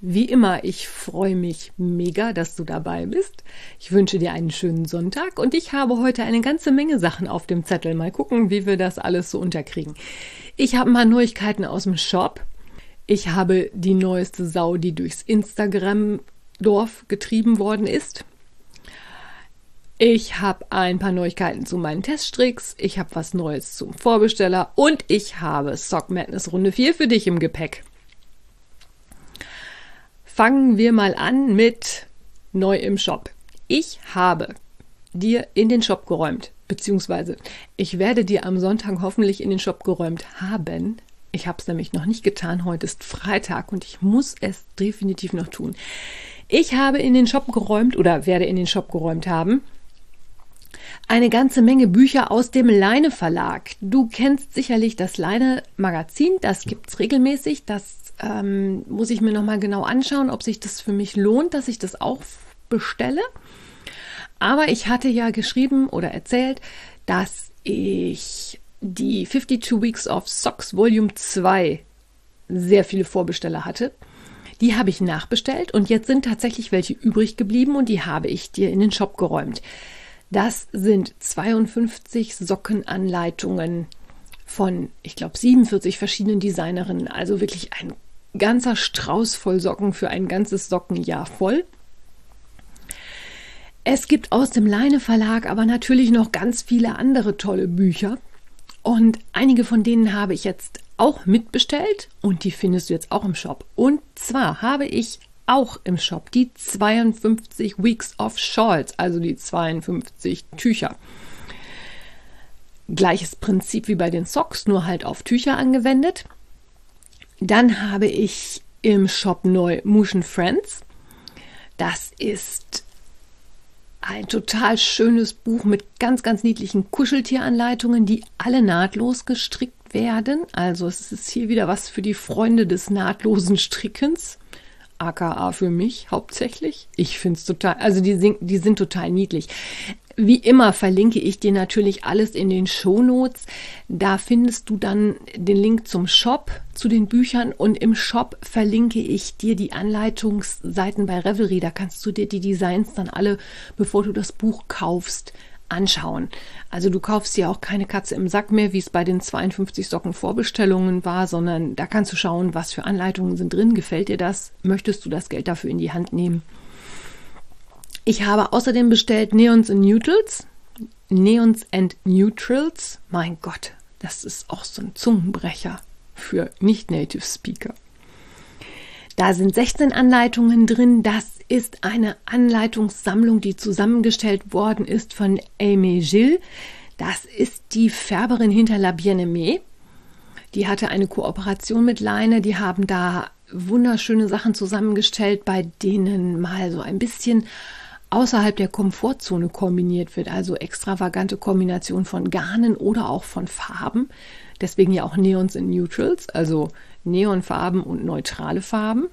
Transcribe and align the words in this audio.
Wie 0.00 0.26
immer, 0.26 0.62
ich 0.62 0.86
freue 0.86 1.34
mich 1.34 1.72
mega, 1.76 2.32
dass 2.32 2.54
du 2.54 2.62
dabei 2.62 3.06
bist. 3.06 3.42
Ich 3.80 3.90
wünsche 3.90 4.20
dir 4.20 4.32
einen 4.32 4.52
schönen 4.52 4.84
Sonntag 4.84 5.40
und 5.40 5.54
ich 5.54 5.72
habe 5.72 5.98
heute 5.98 6.22
eine 6.22 6.40
ganze 6.40 6.70
Menge 6.70 7.00
Sachen 7.00 7.26
auf 7.26 7.48
dem 7.48 7.64
Zettel. 7.64 7.94
Mal 7.94 8.12
gucken, 8.12 8.48
wie 8.48 8.64
wir 8.64 8.76
das 8.76 9.00
alles 9.00 9.32
so 9.32 9.40
unterkriegen. 9.40 9.94
Ich 10.54 10.76
habe 10.76 10.88
mal 10.90 11.04
Neuigkeiten 11.04 11.64
aus 11.64 11.82
dem 11.82 11.96
Shop. 11.96 12.40
Ich 13.08 13.30
habe 13.30 13.72
die 13.74 13.94
neueste 13.94 14.46
Sau, 14.46 14.76
die 14.76 14.94
durchs 14.94 15.22
Instagram-Dorf 15.22 17.06
getrieben 17.08 17.58
worden 17.58 17.88
ist. 17.88 18.24
Ich 19.98 20.38
habe 20.38 20.64
ein 20.70 21.00
paar 21.00 21.10
Neuigkeiten 21.10 21.66
zu 21.66 21.76
meinen 21.76 22.04
Teststricks, 22.04 22.76
ich 22.78 23.00
habe 23.00 23.16
was 23.16 23.34
Neues 23.34 23.74
zum 23.76 23.92
Vorbesteller 23.94 24.70
und 24.76 25.04
ich 25.08 25.40
habe 25.40 25.76
Sock 25.76 26.08
Madness 26.10 26.52
Runde 26.52 26.70
4 26.70 26.94
für 26.94 27.08
dich 27.08 27.26
im 27.26 27.40
Gepäck. 27.40 27.82
Fangen 30.38 30.78
wir 30.78 30.92
mal 30.92 31.16
an 31.16 31.56
mit 31.56 32.06
neu 32.52 32.76
im 32.76 32.96
Shop. 32.96 33.28
Ich 33.66 33.98
habe 34.14 34.54
dir 35.12 35.48
in 35.54 35.68
den 35.68 35.82
Shop 35.82 36.06
geräumt, 36.06 36.52
beziehungsweise 36.68 37.36
ich 37.76 37.98
werde 37.98 38.24
dir 38.24 38.46
am 38.46 38.60
Sonntag 38.60 39.00
hoffentlich 39.02 39.42
in 39.42 39.50
den 39.50 39.58
Shop 39.58 39.82
geräumt 39.82 40.40
haben. 40.40 40.98
Ich 41.32 41.48
habe 41.48 41.58
es 41.58 41.66
nämlich 41.66 41.92
noch 41.92 42.06
nicht 42.06 42.22
getan. 42.22 42.64
Heute 42.64 42.86
ist 42.86 43.02
Freitag 43.02 43.72
und 43.72 43.84
ich 43.84 44.00
muss 44.00 44.36
es 44.40 44.64
definitiv 44.78 45.32
noch 45.32 45.48
tun. 45.48 45.74
Ich 46.46 46.72
habe 46.72 46.98
in 46.98 47.14
den 47.14 47.26
Shop 47.26 47.50
geräumt 47.52 47.96
oder 47.96 48.24
werde 48.24 48.44
in 48.44 48.54
den 48.54 48.68
Shop 48.68 48.92
geräumt 48.92 49.26
haben 49.26 49.62
eine 51.06 51.30
ganze 51.30 51.62
Menge 51.62 51.86
Bücher 51.86 52.30
aus 52.30 52.50
dem 52.50 52.68
Leine 52.68 53.10
Verlag. 53.10 53.70
Du 53.80 54.08
kennst 54.08 54.54
sicherlich 54.54 54.96
das 54.96 55.18
Leine 55.18 55.62
Magazin, 55.76 56.32
das 56.40 56.64
gibt's 56.64 56.98
regelmäßig. 56.98 57.64
Das 57.64 57.96
ähm, 58.20 58.84
muss 58.88 59.10
ich 59.10 59.20
mir 59.20 59.32
nochmal 59.32 59.58
genau 59.58 59.82
anschauen, 59.82 60.30
ob 60.30 60.42
sich 60.42 60.60
das 60.60 60.80
für 60.80 60.92
mich 60.92 61.16
lohnt, 61.16 61.54
dass 61.54 61.68
ich 61.68 61.78
das 61.78 62.00
auch 62.00 62.18
bestelle. 62.68 63.22
Aber 64.38 64.68
ich 64.68 64.88
hatte 64.88 65.08
ja 65.08 65.30
geschrieben 65.30 65.88
oder 65.88 66.10
erzählt, 66.10 66.60
dass 67.06 67.50
ich 67.64 68.60
die 68.80 69.26
52 69.26 69.82
Weeks 69.82 70.06
of 70.06 70.28
Socks 70.28 70.76
Volume 70.76 71.14
2 71.14 71.80
sehr 72.48 72.84
viele 72.84 73.04
Vorbesteller 73.04 73.64
hatte. 73.64 73.92
Die 74.60 74.74
habe 74.74 74.90
ich 74.90 75.00
nachbestellt 75.00 75.72
und 75.72 75.88
jetzt 75.88 76.06
sind 76.06 76.24
tatsächlich 76.24 76.72
welche 76.72 76.92
übrig 76.92 77.36
geblieben 77.36 77.76
und 77.76 77.88
die 77.88 78.02
habe 78.02 78.28
ich 78.28 78.50
dir 78.50 78.70
in 78.70 78.80
den 78.80 78.90
Shop 78.90 79.16
geräumt. 79.16 79.62
Das 80.30 80.68
sind 80.72 81.14
52 81.20 82.36
Sockenanleitungen 82.36 83.86
von, 84.44 84.90
ich 85.02 85.16
glaube, 85.16 85.38
47 85.38 85.98
verschiedenen 85.98 86.40
Designerinnen. 86.40 87.08
Also 87.08 87.40
wirklich 87.40 87.70
ein 87.72 87.94
ganzer 88.36 88.76
Strauß 88.76 89.34
voll 89.36 89.60
Socken 89.60 89.92
für 89.92 90.10
ein 90.10 90.28
ganzes 90.28 90.68
Sockenjahr 90.68 91.26
voll. 91.26 91.64
Es 93.84 94.06
gibt 94.06 94.32
aus 94.32 94.50
dem 94.50 94.66
Leine 94.66 95.00
Verlag 95.00 95.48
aber 95.48 95.64
natürlich 95.64 96.10
noch 96.10 96.30
ganz 96.30 96.60
viele 96.62 96.96
andere 96.96 97.38
tolle 97.38 97.68
Bücher. 97.68 98.18
Und 98.82 99.18
einige 99.32 99.64
von 99.64 99.82
denen 99.82 100.12
habe 100.12 100.34
ich 100.34 100.44
jetzt 100.44 100.80
auch 100.98 101.24
mitbestellt 101.26 102.08
und 102.20 102.44
die 102.44 102.50
findest 102.50 102.90
du 102.90 102.94
jetzt 102.94 103.12
auch 103.12 103.24
im 103.24 103.34
Shop. 103.34 103.64
Und 103.76 104.00
zwar 104.14 104.60
habe 104.60 104.84
ich 104.84 105.20
auch 105.48 105.80
im 105.84 105.98
Shop 105.98 106.30
die 106.30 106.52
52 106.54 107.82
Weeks 107.82 108.14
of 108.18 108.38
Shawls, 108.38 108.98
also 108.98 109.18
die 109.18 109.36
52 109.36 110.44
Tücher. 110.56 110.96
Gleiches 112.88 113.36
Prinzip 113.36 113.88
wie 113.88 113.94
bei 113.94 114.10
den 114.10 114.24
Socks, 114.24 114.66
nur 114.66 114.86
halt 114.86 115.04
auf 115.04 115.22
Tücher 115.22 115.56
angewendet. 115.56 116.24
Dann 117.40 117.90
habe 117.90 118.06
ich 118.06 118.62
im 118.82 119.08
Shop 119.08 119.44
neu 119.44 119.80
Motion 119.84 120.22
Friends. 120.22 120.82
Das 121.76 122.12
ist 122.18 122.84
ein 124.00 124.26
total 124.26 124.78
schönes 124.78 125.32
Buch 125.32 125.64
mit 125.64 125.98
ganz, 125.98 126.22
ganz 126.22 126.42
niedlichen 126.44 126.90
Kuscheltieranleitungen, 126.90 128.06
die 128.06 128.24
alle 128.38 128.62
nahtlos 128.62 129.26
gestrickt 129.26 129.92
werden. 129.92 130.44
Also 130.52 130.86
es 130.86 131.12
ist 131.12 131.28
hier 131.28 131.48
wieder 131.48 131.68
was 131.68 131.88
für 131.88 132.02
die 132.02 132.14
Freunde 132.14 132.66
des 132.66 132.90
nahtlosen 132.90 133.56
Strickens 133.56 134.38
aka 134.98 135.52
für 135.52 135.70
mich 135.70 136.10
hauptsächlich. 136.10 136.88
Ich 136.96 137.18
finde 137.18 137.38
es 137.38 137.44
total, 137.44 137.74
also 137.74 138.00
die, 138.00 138.16
sind, 138.16 138.38
die 138.40 138.58
sind 138.58 138.76
total 138.76 139.10
niedlich. 139.10 139.48
Wie 140.20 140.36
immer 140.36 140.72
verlinke 140.72 141.20
ich 141.20 141.38
dir 141.38 141.52
natürlich 141.52 142.02
alles 142.02 142.30
in 142.30 142.50
den 142.50 142.66
Shownotes. 142.66 143.46
Da 143.86 144.18
findest 144.18 144.68
du 144.68 144.76
dann 144.76 145.14
den 145.36 145.56
Link 145.56 145.86
zum 145.86 146.08
Shop, 146.08 146.50
zu 146.74 146.88
den 146.88 147.06
Büchern 147.06 147.52
und 147.52 147.78
im 147.78 147.94
Shop 147.94 148.36
verlinke 148.42 148.98
ich 148.98 149.36
dir 149.36 149.54
die 149.54 149.72
Anleitungsseiten 149.72 151.06
bei 151.06 151.20
Revelry. 151.20 151.60
Da 151.60 151.70
kannst 151.70 152.04
du 152.04 152.10
dir 152.10 152.28
die 152.28 152.40
Designs 152.40 152.94
dann 152.94 153.08
alle, 153.08 153.38
bevor 153.76 154.02
du 154.02 154.12
das 154.12 154.32
Buch 154.32 154.64
kaufst, 154.66 155.32
anschauen. 155.68 156.28
Also 156.70 156.90
du 156.90 157.00
kaufst 157.00 157.36
ja 157.36 157.48
auch 157.48 157.60
keine 157.60 157.86
Katze 157.86 158.14
im 158.14 158.28
Sack 158.28 158.52
mehr, 158.52 158.72
wie 158.72 158.78
es 158.78 158.90
bei 158.90 159.04
den 159.04 159.20
52 159.20 159.88
Socken 159.88 160.12
Vorbestellungen 160.12 161.04
war, 161.04 161.26
sondern 161.26 161.76
da 161.76 161.86
kannst 161.86 162.12
du 162.12 162.16
schauen, 162.16 162.54
was 162.54 162.72
für 162.72 162.84
Anleitungen 162.84 163.36
sind 163.36 163.52
drin. 163.52 163.74
Gefällt 163.74 164.08
dir 164.08 164.16
das? 164.16 164.52
Möchtest 164.62 165.04
du 165.04 165.10
das 165.10 165.28
Geld 165.28 165.48
dafür 165.48 165.70
in 165.70 165.78
die 165.78 165.92
Hand 165.92 166.12
nehmen? 166.12 166.42
Ich 168.04 168.24
habe 168.24 168.52
außerdem 168.52 168.88
bestellt 168.88 169.34
Neons 169.34 169.70
and 169.70 169.80
Neutrals. 169.80 170.46
Neons 171.10 171.66
and 171.72 171.96
Neutrals. 172.04 173.00
Mein 173.10 173.38
Gott, 173.42 173.72
das 173.98 174.24
ist 174.24 174.48
auch 174.48 174.64
so 174.64 174.82
ein 174.82 174.94
Zungenbrecher 174.94 175.80
für 176.14 176.50
Nicht-Native 176.60 177.22
Speaker. 177.22 177.74
Da 179.18 179.34
sind 179.34 179.52
16 179.52 179.92
Anleitungen 179.92 180.68
drin. 180.68 181.02
Das 181.02 181.40
ist 181.48 181.82
eine 181.82 182.16
Anleitungssammlung, 182.24 183.40
die 183.40 183.56
zusammengestellt 183.56 184.52
worden 184.52 184.84
ist 184.84 185.12
von 185.12 185.40
Amy 185.60 185.98
Gilles. 186.08 186.38
Das 186.98 187.24
ist 187.24 187.64
die 187.72 187.90
Färberin 187.90 188.52
hinter 188.52 188.78
La 188.78 188.92
Bien-Aimée. 188.92 189.60
Die 190.54 190.68
hatte 190.68 190.90
eine 190.90 191.08
Kooperation 191.08 191.84
mit 191.84 191.98
Leine. 191.98 192.40
Die 192.40 192.58
haben 192.58 192.86
da 192.86 193.32
wunderschöne 193.50 194.28
Sachen 194.28 194.54
zusammengestellt, 194.54 195.44
bei 195.44 195.66
denen 195.82 196.40
mal 196.40 196.70
so 196.70 196.80
ein 196.80 197.00
bisschen 197.00 197.46
außerhalb 198.10 198.54
der 198.54 198.68
Komfortzone 198.68 199.48
kombiniert 199.48 200.16
wird, 200.16 200.30
also 200.30 200.54
extravagante 200.54 201.36
Kombination 201.36 202.04
von 202.04 202.30
Garnen 202.30 202.76
oder 202.76 203.10
auch 203.10 203.24
von 203.24 203.48
Farben. 203.48 204.10
Deswegen 204.60 204.92
ja 204.92 205.02
auch 205.02 205.16
Neons 205.16 205.56
in 205.56 205.70
Neutrals, 205.70 206.28
also 206.28 206.68
Neonfarben 207.10 207.82
und 207.82 208.04
neutrale 208.04 208.62
Farben. 208.62 209.08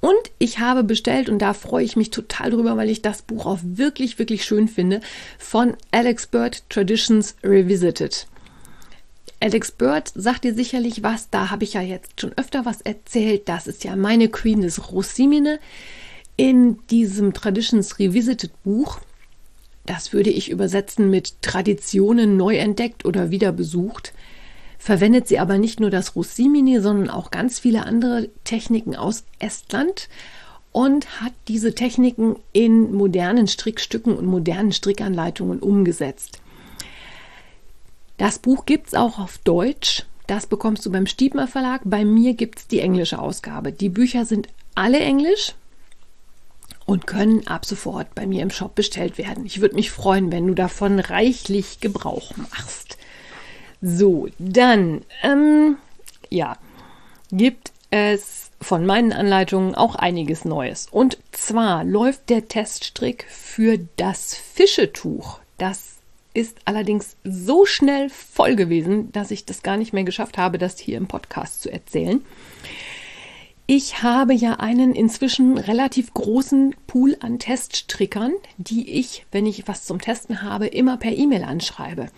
Und 0.00 0.30
ich 0.38 0.58
habe 0.58 0.84
bestellt, 0.84 1.28
und 1.28 1.40
da 1.40 1.52
freue 1.52 1.84
ich 1.84 1.96
mich 1.96 2.10
total 2.10 2.50
drüber, 2.50 2.76
weil 2.76 2.90
ich 2.90 3.02
das 3.02 3.22
Buch 3.22 3.46
auch 3.46 3.58
wirklich, 3.62 4.18
wirklich 4.18 4.44
schön 4.44 4.68
finde, 4.68 5.00
von 5.38 5.74
Alex 5.90 6.28
Bird 6.28 6.62
Traditions 6.68 7.34
Revisited. 7.42 8.26
Alex 9.40 9.72
Bird 9.72 10.12
sagt 10.14 10.44
dir 10.44 10.54
sicherlich 10.54 11.02
was, 11.02 11.30
da 11.30 11.50
habe 11.50 11.64
ich 11.64 11.74
ja 11.74 11.80
jetzt 11.80 12.20
schon 12.20 12.32
öfter 12.36 12.64
was 12.64 12.80
erzählt. 12.82 13.48
Das 13.48 13.66
ist 13.66 13.84
ja 13.84 13.96
meine 13.96 14.28
Queen 14.28 14.60
des 14.60 14.92
Rossimine 14.92 15.58
in 16.36 16.78
diesem 16.88 17.32
Traditions 17.32 17.98
Revisited 17.98 18.50
Buch. 18.62 19.00
Das 19.86 20.12
würde 20.12 20.30
ich 20.30 20.50
übersetzen 20.50 21.10
mit 21.10 21.42
Traditionen 21.42 22.36
neu 22.36 22.56
entdeckt 22.56 23.04
oder 23.04 23.30
wieder 23.30 23.52
besucht 23.52 24.12
verwendet 24.78 25.28
sie 25.28 25.38
aber 25.38 25.58
nicht 25.58 25.80
nur 25.80 25.90
das 25.90 26.16
Rossimini, 26.16 26.80
sondern 26.80 27.10
auch 27.10 27.30
ganz 27.30 27.58
viele 27.58 27.84
andere 27.84 28.28
Techniken 28.44 28.96
aus 28.96 29.24
Estland 29.38 30.08
und 30.72 31.20
hat 31.20 31.32
diese 31.48 31.74
Techniken 31.74 32.36
in 32.52 32.92
modernen 32.92 33.48
Strickstücken 33.48 34.14
und 34.14 34.26
modernen 34.26 34.72
Strickanleitungen 34.72 35.60
umgesetzt. 35.60 36.40
Das 38.18 38.38
Buch 38.38 38.66
gibt 38.66 38.88
es 38.88 38.94
auch 38.94 39.18
auf 39.18 39.38
Deutsch. 39.38 40.04
Das 40.26 40.46
bekommst 40.46 40.84
du 40.84 40.90
beim 40.90 41.06
Stiebner 41.06 41.46
Verlag. 41.46 41.82
Bei 41.84 42.04
mir 42.04 42.34
gibt 42.34 42.58
es 42.58 42.66
die 42.66 42.80
englische 42.80 43.18
Ausgabe. 43.18 43.72
Die 43.72 43.88
Bücher 43.88 44.24
sind 44.24 44.48
alle 44.74 44.98
englisch 45.00 45.54
und 46.84 47.06
können 47.06 47.46
ab 47.46 47.66
sofort 47.66 48.14
bei 48.14 48.26
mir 48.26 48.42
im 48.42 48.50
Shop 48.50 48.74
bestellt 48.74 49.18
werden. 49.18 49.44
Ich 49.44 49.60
würde 49.60 49.74
mich 49.74 49.90
freuen, 49.90 50.32
wenn 50.32 50.46
du 50.46 50.54
davon 50.54 50.98
reichlich 50.98 51.80
Gebrauch 51.80 52.36
machst. 52.36 52.95
So, 53.80 54.28
dann, 54.38 55.02
ähm, 55.22 55.76
ja, 56.30 56.56
gibt 57.30 57.72
es 57.90 58.50
von 58.60 58.86
meinen 58.86 59.12
Anleitungen 59.12 59.74
auch 59.74 59.94
einiges 59.94 60.44
Neues. 60.44 60.88
Und 60.90 61.18
zwar 61.32 61.84
läuft 61.84 62.30
der 62.30 62.48
Teststrick 62.48 63.26
für 63.28 63.78
das 63.96 64.34
Fischetuch. 64.34 65.40
Das 65.58 65.96
ist 66.34 66.58
allerdings 66.64 67.16
so 67.24 67.64
schnell 67.64 68.10
voll 68.10 68.56
gewesen, 68.56 69.10
dass 69.12 69.30
ich 69.30 69.46
das 69.46 69.62
gar 69.62 69.76
nicht 69.76 69.92
mehr 69.92 70.04
geschafft 70.04 70.36
habe, 70.36 70.58
das 70.58 70.78
hier 70.78 70.98
im 70.98 71.06
Podcast 71.06 71.62
zu 71.62 71.72
erzählen. 71.72 72.24
Ich 73.68 74.02
habe 74.02 74.32
ja 74.32 74.54
einen 74.54 74.94
inzwischen 74.94 75.58
relativ 75.58 76.14
großen 76.14 76.76
Pool 76.86 77.16
an 77.20 77.38
Teststrickern, 77.38 78.32
die 78.58 78.88
ich, 78.90 79.26
wenn 79.32 79.44
ich 79.44 79.66
was 79.66 79.84
zum 79.84 80.00
Testen 80.00 80.42
habe, 80.42 80.68
immer 80.68 80.98
per 80.98 81.12
E-Mail 81.12 81.42
anschreibe. 81.42 82.08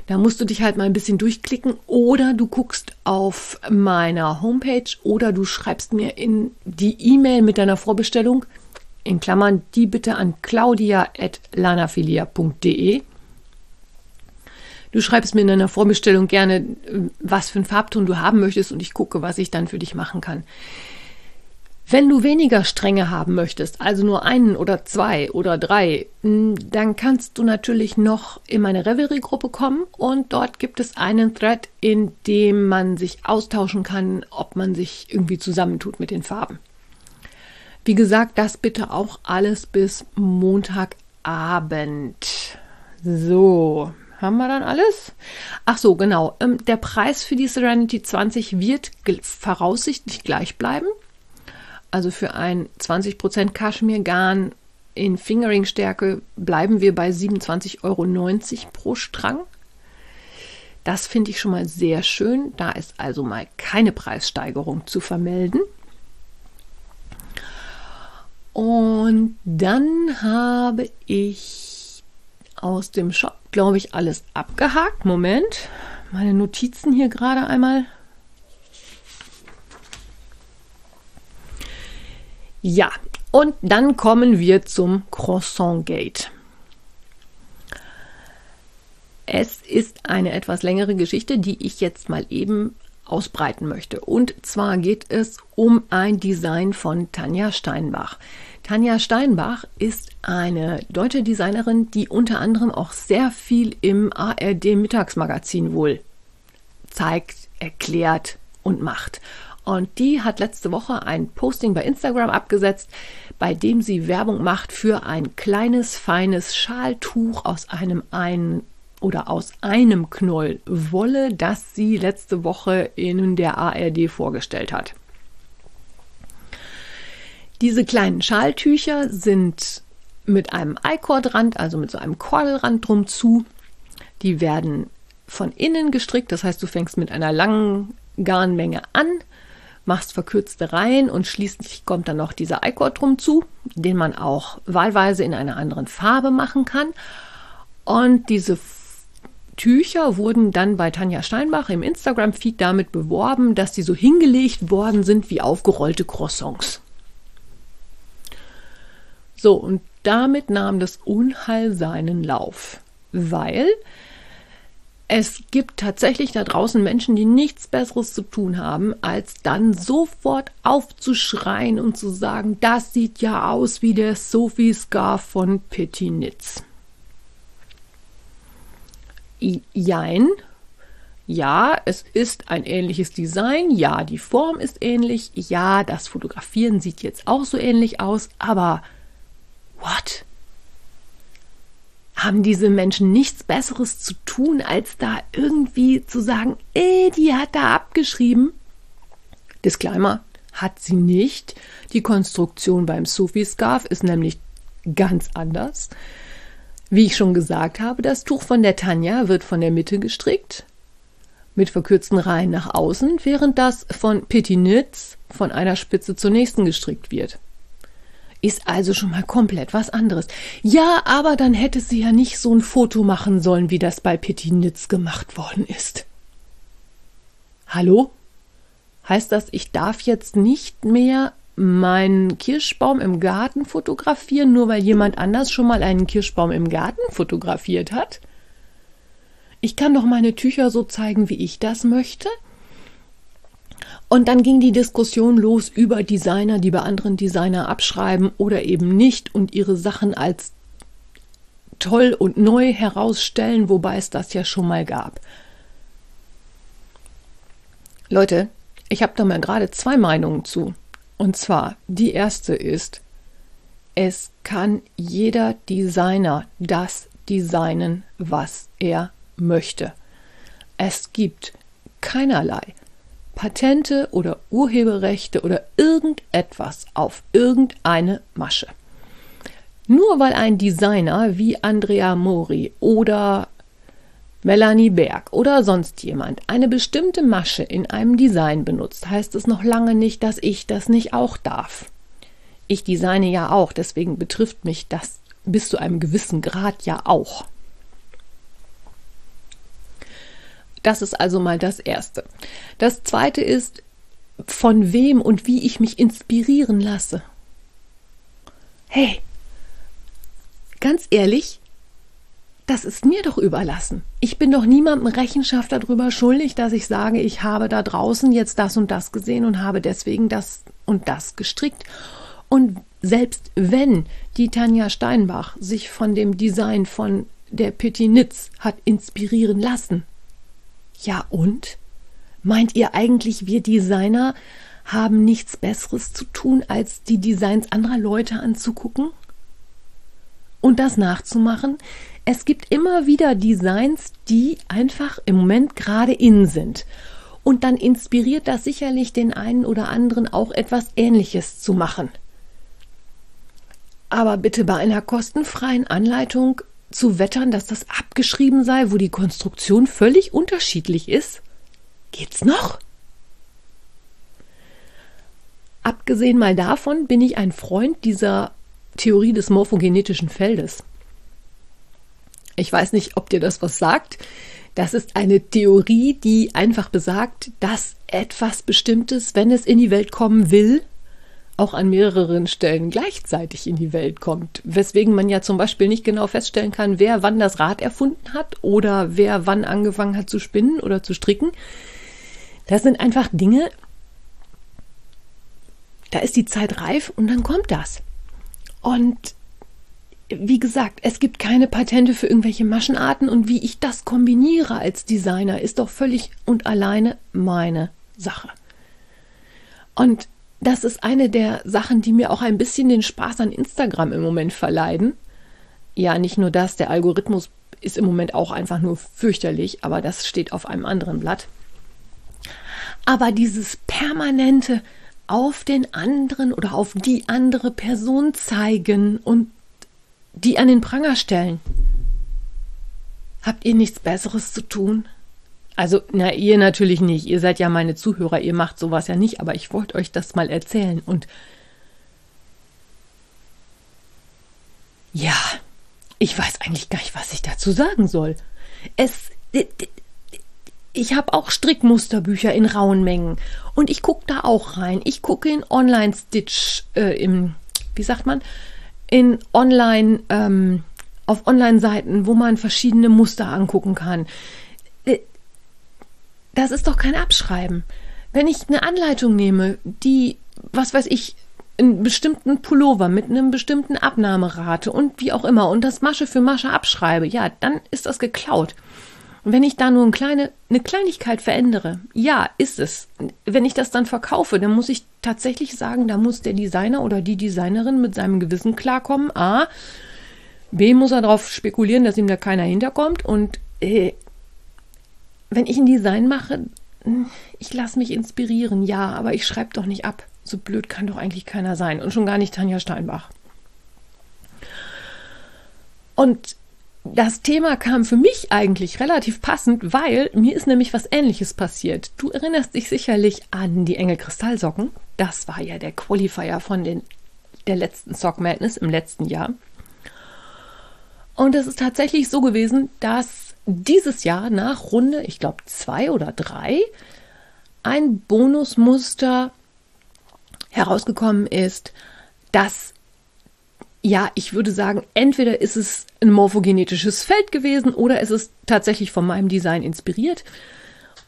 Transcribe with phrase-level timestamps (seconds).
[0.08, 4.90] Da musst du dich halt mal ein bisschen durchklicken oder du guckst auf meiner Homepage
[5.04, 8.46] oder du schreibst mir in die E-Mail mit deiner Vorbestellung
[9.06, 13.02] in Klammern die bitte an claudia.lanafilia.de.
[14.92, 16.66] Du schreibst mir in deiner Vorbestellung gerne,
[17.20, 19.96] was für einen Farbton du haben möchtest und ich gucke, was ich dann für dich
[19.96, 20.44] machen kann.
[21.88, 27.38] Wenn du weniger Stränge haben möchtest, also nur einen oder zwei oder drei, dann kannst
[27.38, 32.68] du natürlich noch in meine Revelry-Gruppe kommen und dort gibt es einen Thread, in dem
[32.68, 36.58] man sich austauschen kann, ob man sich irgendwie zusammentut mit den Farben.
[37.86, 40.98] Wie gesagt, das bitte auch alles bis Montagabend.
[43.04, 45.12] So, haben wir dann alles?
[45.66, 46.36] Ach so, genau.
[46.40, 48.90] Ähm, der Preis für die Serenity 20 wird
[49.22, 50.88] voraussichtlich gleich bleiben.
[51.92, 54.54] Also für ein 20% Kaschmirgarn
[54.96, 58.08] in Fingering-Stärke bleiben wir bei 27,90 Euro
[58.74, 59.42] pro Strang.
[60.84, 62.54] Das finde ich schon mal sehr schön.
[62.58, 65.62] Da ist also mal keine Preissteigerung zu vermelden.
[68.56, 72.02] Und dann habe ich
[72.56, 75.04] aus dem Shop, glaube ich, alles abgehakt.
[75.04, 75.68] Moment,
[76.14, 77.86] meine Notizen hier gerade einmal
[82.62, 82.92] Ja,
[83.32, 86.32] und dann kommen wir zum Croissant Gate.
[89.26, 92.74] Es ist eine etwas längere Geschichte, die ich jetzt mal eben
[93.06, 94.02] ausbreiten möchte.
[94.02, 98.18] Und zwar geht es um ein Design von Tanja Steinbach.
[98.64, 105.74] Tanja Steinbach ist eine deutsche Designerin, die unter anderem auch sehr viel im ARD Mittagsmagazin
[105.74, 106.00] wohl
[106.90, 109.22] zeigt, erklärt und macht.
[109.66, 112.90] Und die hat letzte Woche ein Posting bei Instagram abgesetzt,
[113.40, 118.64] bei dem sie Werbung macht für ein kleines, feines Schaltuch aus einem einen
[119.02, 124.94] oder aus einem Knoll Wolle, das sie letzte Woche in der ARD vorgestellt hat.
[127.62, 129.82] Diese kleinen Schaltücher sind
[130.26, 133.46] mit einem I-Cord-Rand, also mit so einem Kordelrand drum zu.
[134.22, 134.90] Die werden
[135.28, 139.08] von innen gestrickt, das heißt, du fängst mit einer langen Garnmenge an,
[139.86, 143.44] machst verkürzte Reihen und schließlich kommt dann noch dieser Eikord drum zu,
[143.76, 146.88] den man auch wahlweise in einer anderen Farbe machen kann.
[147.84, 148.58] Und diese
[149.58, 155.04] Tücher wurden dann bei Tanja Steinbach im Instagram-Feed damit beworben, dass die so hingelegt worden
[155.04, 156.82] sind wie aufgerollte Croissants.
[159.36, 162.80] So, und damit nahm das Unheil seinen Lauf,
[163.12, 163.68] weil
[165.08, 170.52] es gibt tatsächlich da draußen Menschen, die nichts Besseres zu tun haben, als dann sofort
[170.64, 176.64] aufzuschreien und zu sagen, das sieht ja aus wie der Sophie Scarf von Pettinitz.
[179.74, 180.30] Jein.
[181.28, 183.72] Ja, es ist ein ähnliches Design.
[183.72, 185.32] Ja, die Form ist ähnlich.
[185.36, 188.30] Ja, das Fotografieren sieht jetzt auch so ähnlich aus.
[188.40, 188.84] Aber
[189.80, 190.26] what?
[192.16, 197.50] haben diese Menschen nichts Besseres zu tun, als da irgendwie zu sagen, eh, die hat
[197.54, 198.54] da abgeschrieben.
[199.64, 200.24] Disclaimer,
[200.54, 201.56] hat sie nicht.
[201.94, 204.40] Die Konstruktion beim Sufi-Scarf ist nämlich
[204.96, 205.90] ganz anders.
[206.90, 210.66] Wie ich schon gesagt habe, das Tuch von der Tanja wird von der Mitte gestrickt,
[211.56, 217.12] mit verkürzten Reihen nach außen, während das von Petinitz von einer Spitze zur nächsten gestrickt
[217.12, 217.40] wird.
[218.42, 220.28] Ist also schon mal komplett was anderes.
[220.62, 224.18] Ja, aber dann hätte sie ja nicht so ein Foto machen sollen, wie das bei
[224.18, 226.06] Petinitz gemacht worden ist.
[227.68, 228.12] Hallo?
[229.10, 235.18] Heißt das, ich darf jetzt nicht mehr meinen Kirschbaum im Garten fotografieren, nur weil jemand
[235.18, 238.20] anders schon mal einen Kirschbaum im Garten fotografiert hat?
[239.62, 242.30] Ich kann doch meine Tücher so zeigen, wie ich das möchte?
[244.08, 248.96] Und dann ging die Diskussion los über Designer, die bei anderen Designer abschreiben oder eben
[248.96, 250.52] nicht und ihre Sachen als
[251.80, 255.20] toll und neu herausstellen, wobei es das ja schon mal gab.
[258.10, 258.50] Leute,
[258.88, 260.74] ich habe da mal gerade zwei Meinungen zu.
[261.18, 263.02] Und zwar, die erste ist,
[263.96, 269.94] es kann jeder Designer das designen, was er möchte.
[270.78, 271.54] Es gibt
[272.02, 272.74] keinerlei
[273.36, 278.68] Patente oder Urheberrechte oder irgendetwas auf irgendeine Masche.
[279.88, 283.50] Nur weil ein Designer wie Andrea Mori oder
[284.46, 289.64] Melanie Berg oder sonst jemand eine bestimmte Masche in einem Design benutzt, heißt es noch
[289.64, 291.90] lange nicht, dass ich das nicht auch darf.
[292.68, 297.48] Ich designe ja auch, deswegen betrifft mich das bis zu einem gewissen Grad ja auch.
[300.84, 302.24] Das ist also mal das Erste.
[302.78, 303.82] Das Zweite ist,
[304.46, 307.24] von wem und wie ich mich inspirieren lasse.
[308.90, 309.22] Hey,
[310.80, 311.60] ganz ehrlich,
[312.68, 314.02] das ist mir doch überlassen.
[314.20, 318.58] Ich bin doch niemandem Rechenschaft darüber schuldig, dass ich sage, ich habe da draußen jetzt
[318.58, 321.84] das und das gesehen und habe deswegen das und das gestrickt.
[322.50, 324.06] Und selbst wenn
[324.38, 330.04] die Tanja Steinbach sich von dem Design von der Petit Nitz hat inspirieren lassen,
[331.04, 331.78] ja und?
[332.42, 334.34] Meint ihr eigentlich, wir Designer
[334.86, 339.12] haben nichts Besseres zu tun, als die Designs anderer Leute anzugucken?
[340.62, 341.78] Und das nachzumachen?
[342.28, 346.86] Es gibt immer wieder Designs, die einfach im Moment gerade in sind.
[347.44, 352.10] Und dann inspiriert das sicherlich den einen oder anderen auch etwas Ähnliches zu machen.
[354.10, 359.86] Aber bitte bei einer kostenfreien Anleitung zu wettern, dass das abgeschrieben sei, wo die Konstruktion
[359.86, 361.44] völlig unterschiedlich ist?
[362.12, 362.80] Geht's noch?
[365.84, 368.52] Abgesehen mal davon bin ich ein Freund dieser
[368.98, 370.84] Theorie des morphogenetischen Feldes.
[372.56, 374.18] Ich weiß nicht, ob dir das was sagt.
[374.76, 380.12] Das ist eine Theorie, die einfach besagt, dass etwas Bestimmtes, wenn es in die Welt
[380.12, 380.82] kommen will,
[381.58, 384.62] auch an mehreren Stellen gleichzeitig in die Welt kommt.
[384.66, 388.58] Weswegen man ja zum Beispiel nicht genau feststellen kann, wer wann das Rad erfunden hat
[388.62, 391.52] oder wer wann angefangen hat zu spinnen oder zu stricken.
[392.68, 393.70] Das sind einfach Dinge,
[396.12, 398.02] da ist die Zeit reif und dann kommt das.
[398.82, 399.36] Und
[400.30, 405.06] wie gesagt, es gibt keine Patente für irgendwelche Maschenarten und wie ich das kombiniere als
[405.06, 408.50] Designer, ist doch völlig und alleine meine Sache.
[409.94, 410.28] Und
[410.60, 414.22] das ist eine der Sachen, die mir auch ein bisschen den Spaß an Instagram im
[414.22, 415.14] Moment verleiden.
[415.94, 417.50] Ja, nicht nur das, der Algorithmus
[417.82, 421.48] ist im Moment auch einfach nur fürchterlich, aber das steht auf einem anderen Blatt.
[423.06, 424.82] Aber dieses permanente
[425.28, 429.50] auf den anderen oder auf die andere Person zeigen und
[430.36, 431.60] die an den Pranger stellen.
[433.42, 435.08] Habt ihr nichts Besseres zu tun?
[435.76, 437.26] Also, na, ihr natürlich nicht.
[437.26, 440.36] Ihr seid ja meine Zuhörer, ihr macht sowas ja nicht, aber ich wollte euch das
[440.36, 441.02] mal erzählen.
[441.06, 441.28] Und
[445.14, 445.36] ja,
[446.18, 448.36] ich weiß eigentlich gar nicht, was ich dazu sagen soll.
[448.96, 449.32] Es
[450.94, 453.38] ich habe auch Strickmusterbücher in rauen Mengen
[453.76, 455.02] und ich gucke da auch rein.
[455.04, 457.56] Ich gucke in Online-Stitch, äh, im,
[457.96, 458.42] wie sagt man,
[459.10, 460.84] in Online, ähm,
[461.26, 464.28] auf Online-Seiten, wo man verschiedene Muster angucken kann.
[465.06, 465.20] Äh,
[466.54, 467.84] das ist doch kein Abschreiben.
[468.32, 470.38] Wenn ich eine Anleitung nehme, die,
[470.72, 471.36] was weiß ich,
[471.78, 476.42] einen bestimmten Pullover mit einem bestimmten Abnahmerate und wie auch immer und das Masche für
[476.42, 478.76] Masche abschreibe, ja, dann ist das geklaut.
[479.48, 483.08] Wenn ich da nur eine, kleine, eine Kleinigkeit verändere, ja, ist es.
[483.46, 487.22] Wenn ich das dann verkaufe, dann muss ich tatsächlich sagen, da muss der Designer oder
[487.22, 489.30] die Designerin mit seinem Gewissen klarkommen.
[489.36, 489.68] A.
[490.72, 490.96] B.
[490.96, 493.24] muss er darauf spekulieren, dass ihm da keiner hinterkommt.
[493.24, 494.14] Und äh,
[495.52, 496.62] wenn ich ein Design mache,
[497.60, 500.24] ich lasse mich inspirieren, ja, aber ich schreibe doch nicht ab.
[500.44, 502.02] So blöd kann doch eigentlich keiner sein.
[502.02, 503.30] Und schon gar nicht Tanja Steinbach.
[506.16, 506.56] Und
[507.14, 512.12] das Thema kam für mich eigentlich relativ passend, weil mir ist nämlich was Ähnliches passiert.
[512.18, 514.92] Du erinnerst dich sicherlich an die Engel Kristallsocken.
[515.16, 517.04] Das war ja der Qualifier von den,
[517.68, 519.54] der letzten Sock Madness im letzten Jahr.
[521.36, 526.32] Und es ist tatsächlich so gewesen, dass dieses Jahr nach Runde, ich glaube zwei oder
[526.32, 526.80] drei,
[527.84, 529.52] ein Bonusmuster
[530.72, 531.94] herausgekommen ist,
[532.52, 532.95] das
[534.06, 539.12] ja, ich würde sagen, entweder ist es ein morphogenetisches Feld gewesen oder ist es tatsächlich
[539.12, 540.44] von meinem Design inspiriert.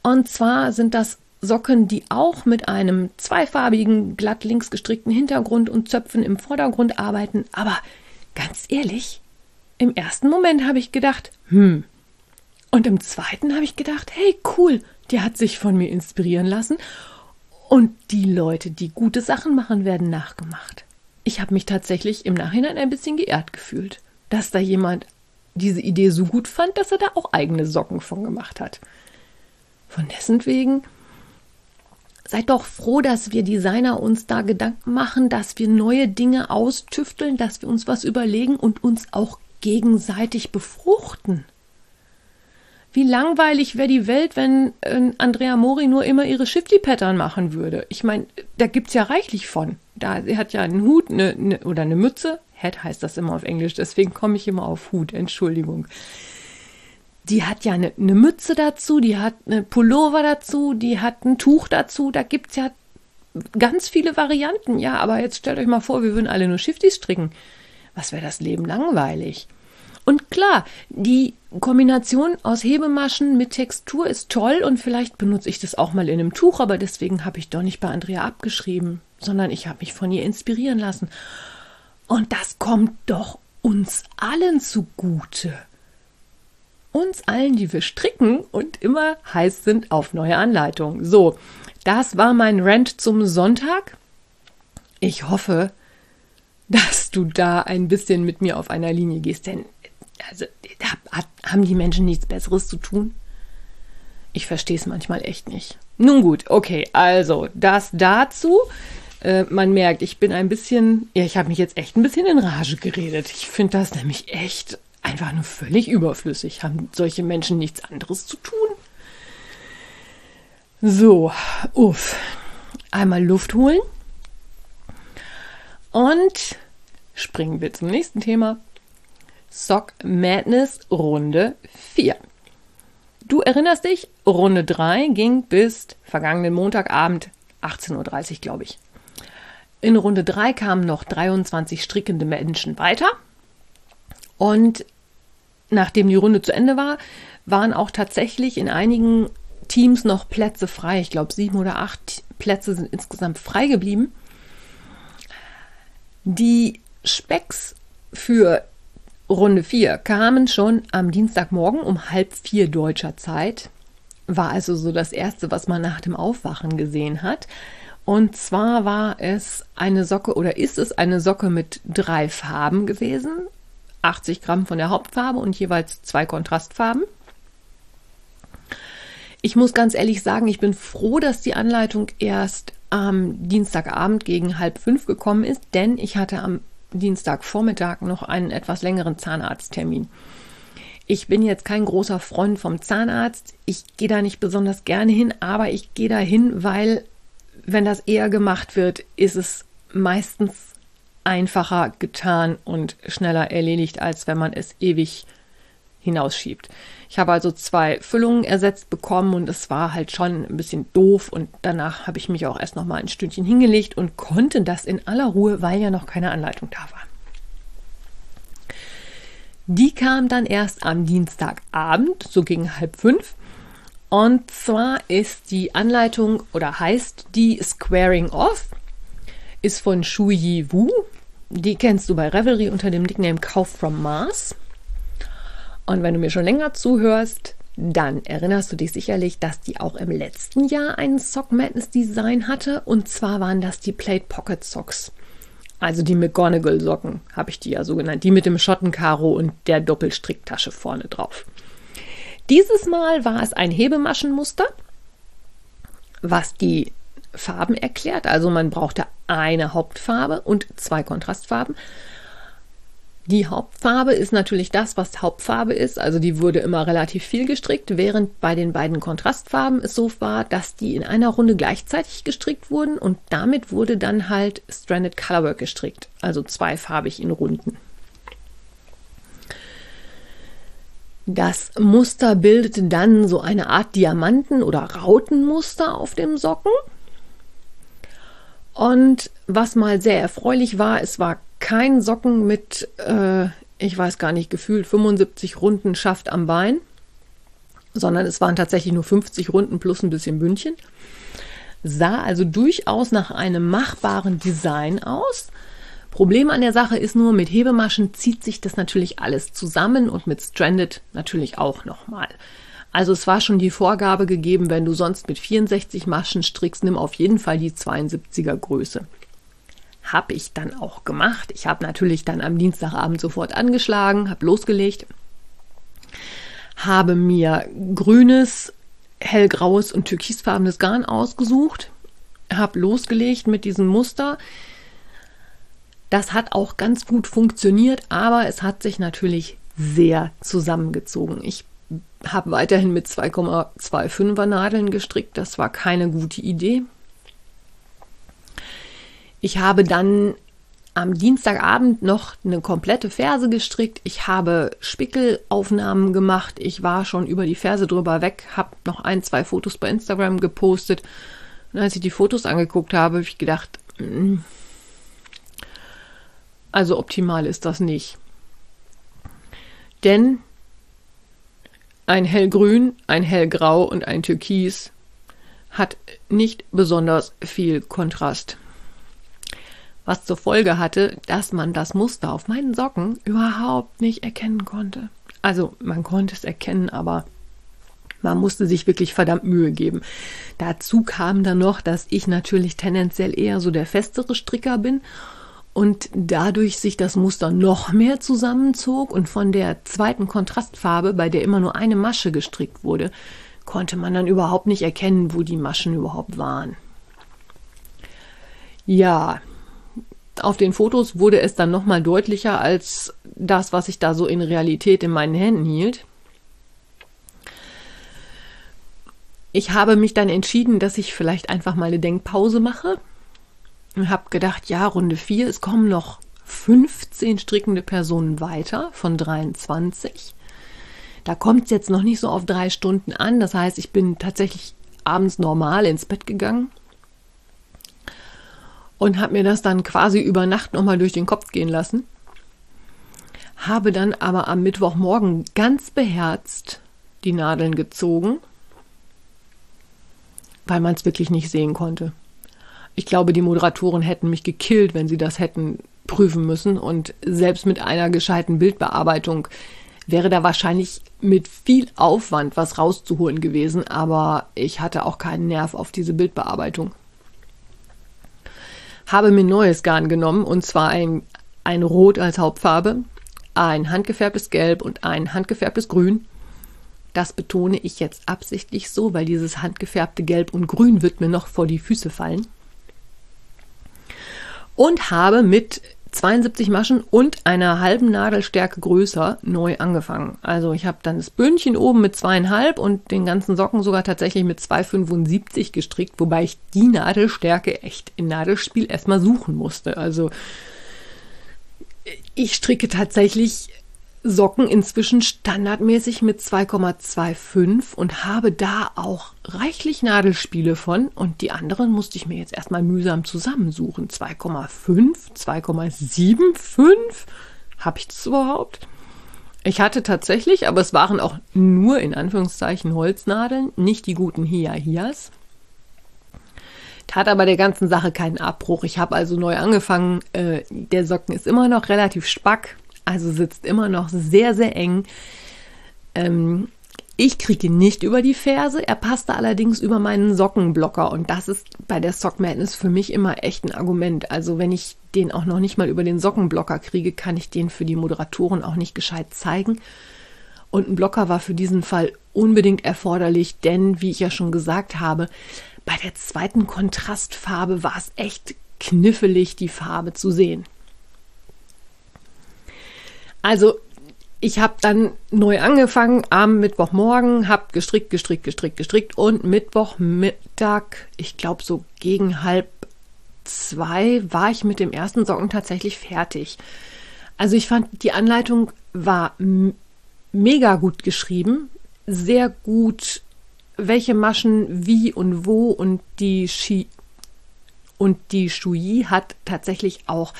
[0.03, 5.89] Und zwar sind das Socken, die auch mit einem zweifarbigen, glatt links gestrickten Hintergrund und
[5.89, 7.45] Zöpfen im Vordergrund arbeiten.
[7.51, 7.79] Aber
[8.35, 9.21] ganz ehrlich,
[9.79, 11.83] im ersten Moment habe ich gedacht, hm.
[12.69, 16.77] Und im zweiten habe ich gedacht, hey, cool, der hat sich von mir inspirieren lassen.
[17.69, 20.85] Und die Leute, die gute Sachen machen, werden nachgemacht
[21.27, 25.05] ich habe mich tatsächlich im Nachhinein ein bisschen geehrt gefühlt, dass da jemand
[25.55, 28.79] diese Idee so gut fand, dass er da auch eigene Socken von gemacht hat.
[29.89, 30.83] Von dessen wegen
[32.25, 37.35] seid doch froh, dass wir Designer uns da Gedanken machen, dass wir neue Dinge austüfteln,
[37.35, 41.43] dass wir uns was überlegen und uns auch gegenseitig befruchten.
[42.97, 47.85] Wie langweilig wäre die Welt, wenn äh, Andrea Mori nur immer ihre Shifty-Pattern machen würde.
[47.89, 48.25] Ich meine,
[48.57, 49.75] da gibt es ja reichlich von.
[49.93, 52.39] Da, sie hat ja einen Hut eine, eine, oder eine Mütze.
[52.57, 55.85] Hat heißt das immer auf Englisch, deswegen komme ich immer auf Hut, Entschuldigung.
[57.25, 61.37] Die hat ja eine, eine Mütze dazu, die hat eine Pullover dazu, die hat ein
[61.37, 62.09] Tuch dazu.
[62.09, 62.71] Da gibt es ja
[63.59, 64.79] ganz viele Varianten.
[64.79, 67.29] Ja, aber jetzt stellt euch mal vor, wir würden alle nur Shifties stricken.
[67.93, 69.47] Was wäre das Leben langweilig?
[70.07, 75.75] Und klar, die Kombination aus Hebemaschen mit Textur ist toll und vielleicht benutze ich das
[75.75, 79.51] auch mal in einem Tuch, aber deswegen habe ich doch nicht bei Andrea abgeschrieben, sondern
[79.51, 81.09] ich habe mich von ihr inspirieren lassen.
[82.07, 85.51] Und das kommt doch uns allen zugute.
[86.93, 91.03] Uns allen, die wir stricken und immer heiß sind auf neue Anleitungen.
[91.03, 91.37] So,
[91.83, 93.97] das war mein Rant zum Sonntag.
[95.01, 95.73] Ich hoffe,
[96.69, 99.65] dass du da ein bisschen mit mir auf einer Linie gehst, denn
[100.29, 100.45] also
[101.43, 103.13] haben die Menschen nichts Besseres zu tun?
[104.33, 105.77] Ich verstehe es manchmal echt nicht.
[105.97, 108.59] Nun gut, okay, also das dazu.
[109.21, 112.27] Äh, man merkt, ich bin ein bisschen, ja, ich habe mich jetzt echt ein bisschen
[112.27, 113.31] in Rage geredet.
[113.31, 116.63] Ich finde das nämlich echt einfach nur völlig überflüssig.
[116.63, 118.69] Haben solche Menschen nichts anderes zu tun?
[120.81, 121.31] So,
[121.73, 122.15] uff.
[122.91, 123.79] Einmal Luft holen.
[125.91, 126.55] Und
[127.15, 128.59] springen wir zum nächsten Thema.
[129.57, 131.55] Sock Madness Runde
[131.95, 132.15] 4.
[133.25, 137.31] Du erinnerst dich, Runde 3 ging bis vergangenen Montagabend
[137.63, 138.77] 18.30 Uhr, glaube ich.
[139.81, 143.07] In Runde 3 kamen noch 23 strickende Menschen weiter.
[144.37, 144.85] Und
[145.71, 146.99] nachdem die Runde zu Ende war,
[147.47, 149.27] waren auch tatsächlich in einigen
[149.67, 151.01] Teams noch Plätze frei.
[151.01, 154.13] Ich glaube, sieben oder acht Plätze sind insgesamt frei geblieben.
[156.25, 157.73] Die Specks
[158.13, 158.63] für
[159.29, 163.69] Runde 4 kamen schon am Dienstagmorgen um halb vier deutscher Zeit.
[164.25, 167.47] War also so das Erste, was man nach dem Aufwachen gesehen hat.
[168.05, 173.47] Und zwar war es eine Socke oder ist es eine Socke mit drei Farben gewesen.
[174.01, 177.03] 80 Gramm von der Hauptfarbe und jeweils zwei Kontrastfarben.
[179.41, 184.57] Ich muss ganz ehrlich sagen, ich bin froh, dass die Anleitung erst am Dienstagabend gegen
[184.57, 186.61] halb fünf gekommen ist, denn ich hatte am
[186.93, 190.09] Dienstagvormittag noch einen etwas längeren Zahnarzttermin.
[191.05, 193.55] Ich bin jetzt kein großer Freund vom Zahnarzt.
[193.65, 197.05] Ich gehe da nicht besonders gerne hin, aber ich gehe da hin, weil
[197.65, 200.73] wenn das eher gemacht wird, ist es meistens
[201.23, 205.25] einfacher getan und schneller erledigt, als wenn man es ewig
[205.99, 206.69] hinausschiebt.
[207.09, 211.29] Ich habe also zwei Füllungen ersetzt bekommen und es war halt schon ein bisschen doof
[211.29, 214.85] und danach habe ich mich auch erst noch mal ein Stündchen hingelegt und konnte das
[214.85, 217.03] in aller Ruhe, weil ja noch keine Anleitung da war.
[219.67, 223.35] Die kam dann erst am Dienstagabend, so gegen halb fünf.
[224.09, 228.69] Und zwar ist die Anleitung oder heißt die Squaring Off,
[229.61, 230.89] ist von Shu Yi Wu.
[231.49, 234.55] Die kennst du bei Revelry unter dem Nickname Kauf from Mars.
[235.87, 239.95] Und wenn du mir schon länger zuhörst, dann erinnerst du dich sicherlich, dass die auch
[239.95, 242.81] im letzten Jahr einen Sock Madness Design hatte.
[242.85, 245.11] Und zwar waren das die Plate Pocket Socks.
[245.79, 248.23] Also die McGonagall Socken, habe ich die ja so genannt.
[248.23, 251.45] Die mit dem Schottenkaro und der Doppelstricktasche vorne drauf.
[252.49, 254.65] Dieses Mal war es ein Hebemaschenmuster,
[256.21, 256.91] was die
[257.33, 258.27] Farben erklärt.
[258.27, 261.75] Also man brauchte eine Hauptfarbe und zwei Kontrastfarben.
[263.29, 265.99] Die Hauptfarbe ist natürlich das, was Hauptfarbe ist.
[265.99, 270.45] Also die wurde immer relativ viel gestrickt, während bei den beiden Kontrastfarben es so war,
[270.45, 275.57] dass die in einer Runde gleichzeitig gestrickt wurden und damit wurde dann halt Stranded Colorwork
[275.57, 276.07] gestrickt.
[276.21, 277.75] Also zweifarbig in Runden.
[281.25, 286.71] Das Muster bildete dann so eine Art Diamanten- oder Rautenmuster auf dem Socken.
[288.73, 294.31] Und was mal sehr erfreulich war, es war kein Socken mit, äh, ich weiß gar
[294.31, 296.77] nicht, gefühlt 75 Runden Schaft am Bein,
[297.93, 300.75] sondern es waren tatsächlich nur 50 Runden plus ein bisschen Bündchen.
[301.83, 305.49] Sah also durchaus nach einem machbaren Design aus.
[306.09, 310.25] Problem an der Sache ist nur, mit Hebemaschen zieht sich das natürlich alles zusammen und
[310.25, 312.29] mit Stranded natürlich auch nochmal.
[312.93, 316.97] Also es war schon die Vorgabe gegeben, wenn du sonst mit 64 Maschen strickst, nimm
[316.97, 319.05] auf jeden Fall die 72er Größe
[320.11, 321.51] habe ich dann auch gemacht.
[321.53, 325.05] Ich habe natürlich dann am Dienstagabend sofort angeschlagen, habe losgelegt,
[326.77, 328.73] habe mir grünes,
[329.19, 331.91] hellgraues und türkisfarbenes Garn ausgesucht,
[332.53, 334.37] habe losgelegt mit diesem Muster.
[336.09, 341.43] Das hat auch ganz gut funktioniert, aber es hat sich natürlich sehr zusammengezogen.
[341.43, 341.65] Ich
[342.25, 345.37] habe weiterhin mit 2,25er Nadeln gestrickt.
[345.37, 346.83] Das war keine gute Idee.
[349.39, 350.35] Ich habe dann
[350.97, 354.01] am Dienstagabend noch eine komplette Ferse gestrickt.
[354.03, 356.55] Ich habe Spickelaufnahmen gemacht.
[356.57, 360.39] Ich war schon über die Ferse drüber weg, habe noch ein, zwei Fotos bei Instagram
[360.39, 361.03] gepostet.
[361.71, 364.37] Und als ich die Fotos angeguckt habe, habe ich gedacht, mm,
[366.71, 368.17] also optimal ist das nicht.
[370.03, 370.39] Denn
[372.07, 374.91] ein hellgrün, ein hellgrau und ein türkis
[375.69, 375.97] hat
[376.29, 378.57] nicht besonders viel Kontrast.
[380.07, 385.09] Was zur Folge hatte, dass man das Muster auf meinen Socken überhaupt nicht erkennen konnte.
[385.41, 387.25] Also man konnte es erkennen, aber
[388.21, 389.99] man musste sich wirklich verdammt Mühe geben.
[390.57, 395.01] Dazu kam dann noch, dass ich natürlich tendenziell eher so der festere Stricker bin
[395.73, 401.41] und dadurch sich das Muster noch mehr zusammenzog und von der zweiten Kontrastfarbe, bei der
[401.41, 403.11] immer nur eine Masche gestrickt wurde,
[403.65, 406.77] konnte man dann überhaupt nicht erkennen, wo die Maschen überhaupt waren.
[408.85, 409.41] Ja,
[410.43, 414.25] auf den Fotos wurde es dann noch mal deutlicher als das, was ich da so
[414.25, 416.05] in Realität in meinen Händen hielt.
[419.51, 422.99] Ich habe mich dann entschieden, dass ich vielleicht einfach mal eine Denkpause mache
[423.95, 430.35] und habe gedacht, ja, Runde 4, es kommen noch 15 strickende Personen weiter von 23.
[431.23, 433.39] Da kommt es jetzt noch nicht so auf drei Stunden an.
[433.39, 436.69] Das heißt, ich bin tatsächlich abends normal ins Bett gegangen
[438.97, 442.05] und habe mir das dann quasi über Nacht nochmal durch den Kopf gehen lassen.
[443.57, 446.81] Habe dann aber am Mittwochmorgen ganz beherzt
[447.23, 448.37] die Nadeln gezogen,
[450.65, 452.11] weil man es wirklich nicht sehen konnte.
[452.95, 456.79] Ich glaube, die Moderatoren hätten mich gekillt, wenn sie das hätten prüfen müssen.
[456.79, 459.47] Und selbst mit einer gescheiten Bildbearbeitung
[460.07, 463.87] wäre da wahrscheinlich mit viel Aufwand was rauszuholen gewesen.
[463.87, 466.91] Aber ich hatte auch keinen Nerv auf diese Bildbearbeitung.
[469.07, 471.23] Habe mir neues Garn genommen und zwar ein,
[471.63, 472.97] ein Rot als Hauptfarbe,
[473.53, 476.25] ein handgefärbtes Gelb und ein handgefärbtes Grün.
[477.13, 481.47] Das betone ich jetzt absichtlich so, weil dieses handgefärbte Gelb und Grün wird mir noch
[481.47, 482.45] vor die Füße fallen
[484.77, 485.81] und habe mit
[486.17, 490.37] 72 Maschen und einer halben Nadelstärke größer neu angefangen.
[490.41, 494.43] Also ich habe dann das Bündchen oben mit zweieinhalb und den ganzen Socken sogar tatsächlich
[494.43, 499.97] mit 2,75 gestrickt, wobei ich die Nadelstärke echt in Nadelspiel erstmal suchen musste.
[499.97, 500.31] Also
[502.33, 503.69] ich stricke tatsächlich
[504.23, 511.91] Socken inzwischen standardmäßig mit 2,25 und habe da auch reichlich Nadelspiele von und die anderen
[511.91, 514.07] musste ich mir jetzt erstmal mühsam zusammensuchen.
[514.09, 516.97] 2,5, 2,75
[517.77, 518.87] habe ich das überhaupt?
[519.63, 525.31] Ich hatte tatsächlich, aber es waren auch nur in Anführungszeichen Holznadeln, nicht die guten Hia-Hias.
[527.05, 528.83] Tat aber der ganzen Sache keinen Abbruch.
[528.83, 530.19] Ich habe also neu angefangen.
[530.33, 532.77] Äh, der Socken ist immer noch relativ spack
[533.07, 535.05] also sitzt immer noch sehr, sehr eng.
[536.13, 536.67] Ähm,
[537.15, 541.67] ich kriege nicht über die Ferse, er passte allerdings über meinen Sockenblocker und das ist
[541.87, 544.29] bei der Sock Madness für mich immer echt ein Argument.
[544.29, 547.69] Also wenn ich den auch noch nicht mal über den Sockenblocker kriege, kann ich den
[547.69, 549.79] für die Moderatoren auch nicht gescheit zeigen.
[550.69, 554.99] Und ein Blocker war für diesen Fall unbedingt erforderlich, denn wie ich ja schon gesagt
[554.99, 555.29] habe,
[555.85, 560.65] bei der zweiten Kontrastfarbe war es echt knifflig, die Farbe zu sehen.
[563.41, 563.79] Also
[564.39, 571.37] ich habe dann neu angefangen am Mittwochmorgen, habe gestrickt, gestrickt, gestrickt, gestrickt und Mittwochmittag, ich
[571.37, 572.69] glaube so gegen halb
[573.45, 576.57] zwei, war ich mit dem ersten Socken tatsächlich fertig.
[577.37, 579.35] Also ich fand, die Anleitung war
[580.31, 581.69] mega gut geschrieben,
[582.05, 583.21] sehr gut,
[583.75, 586.87] welche Maschen wie und wo und die Ski
[587.97, 590.33] und die Shui hat tatsächlich auch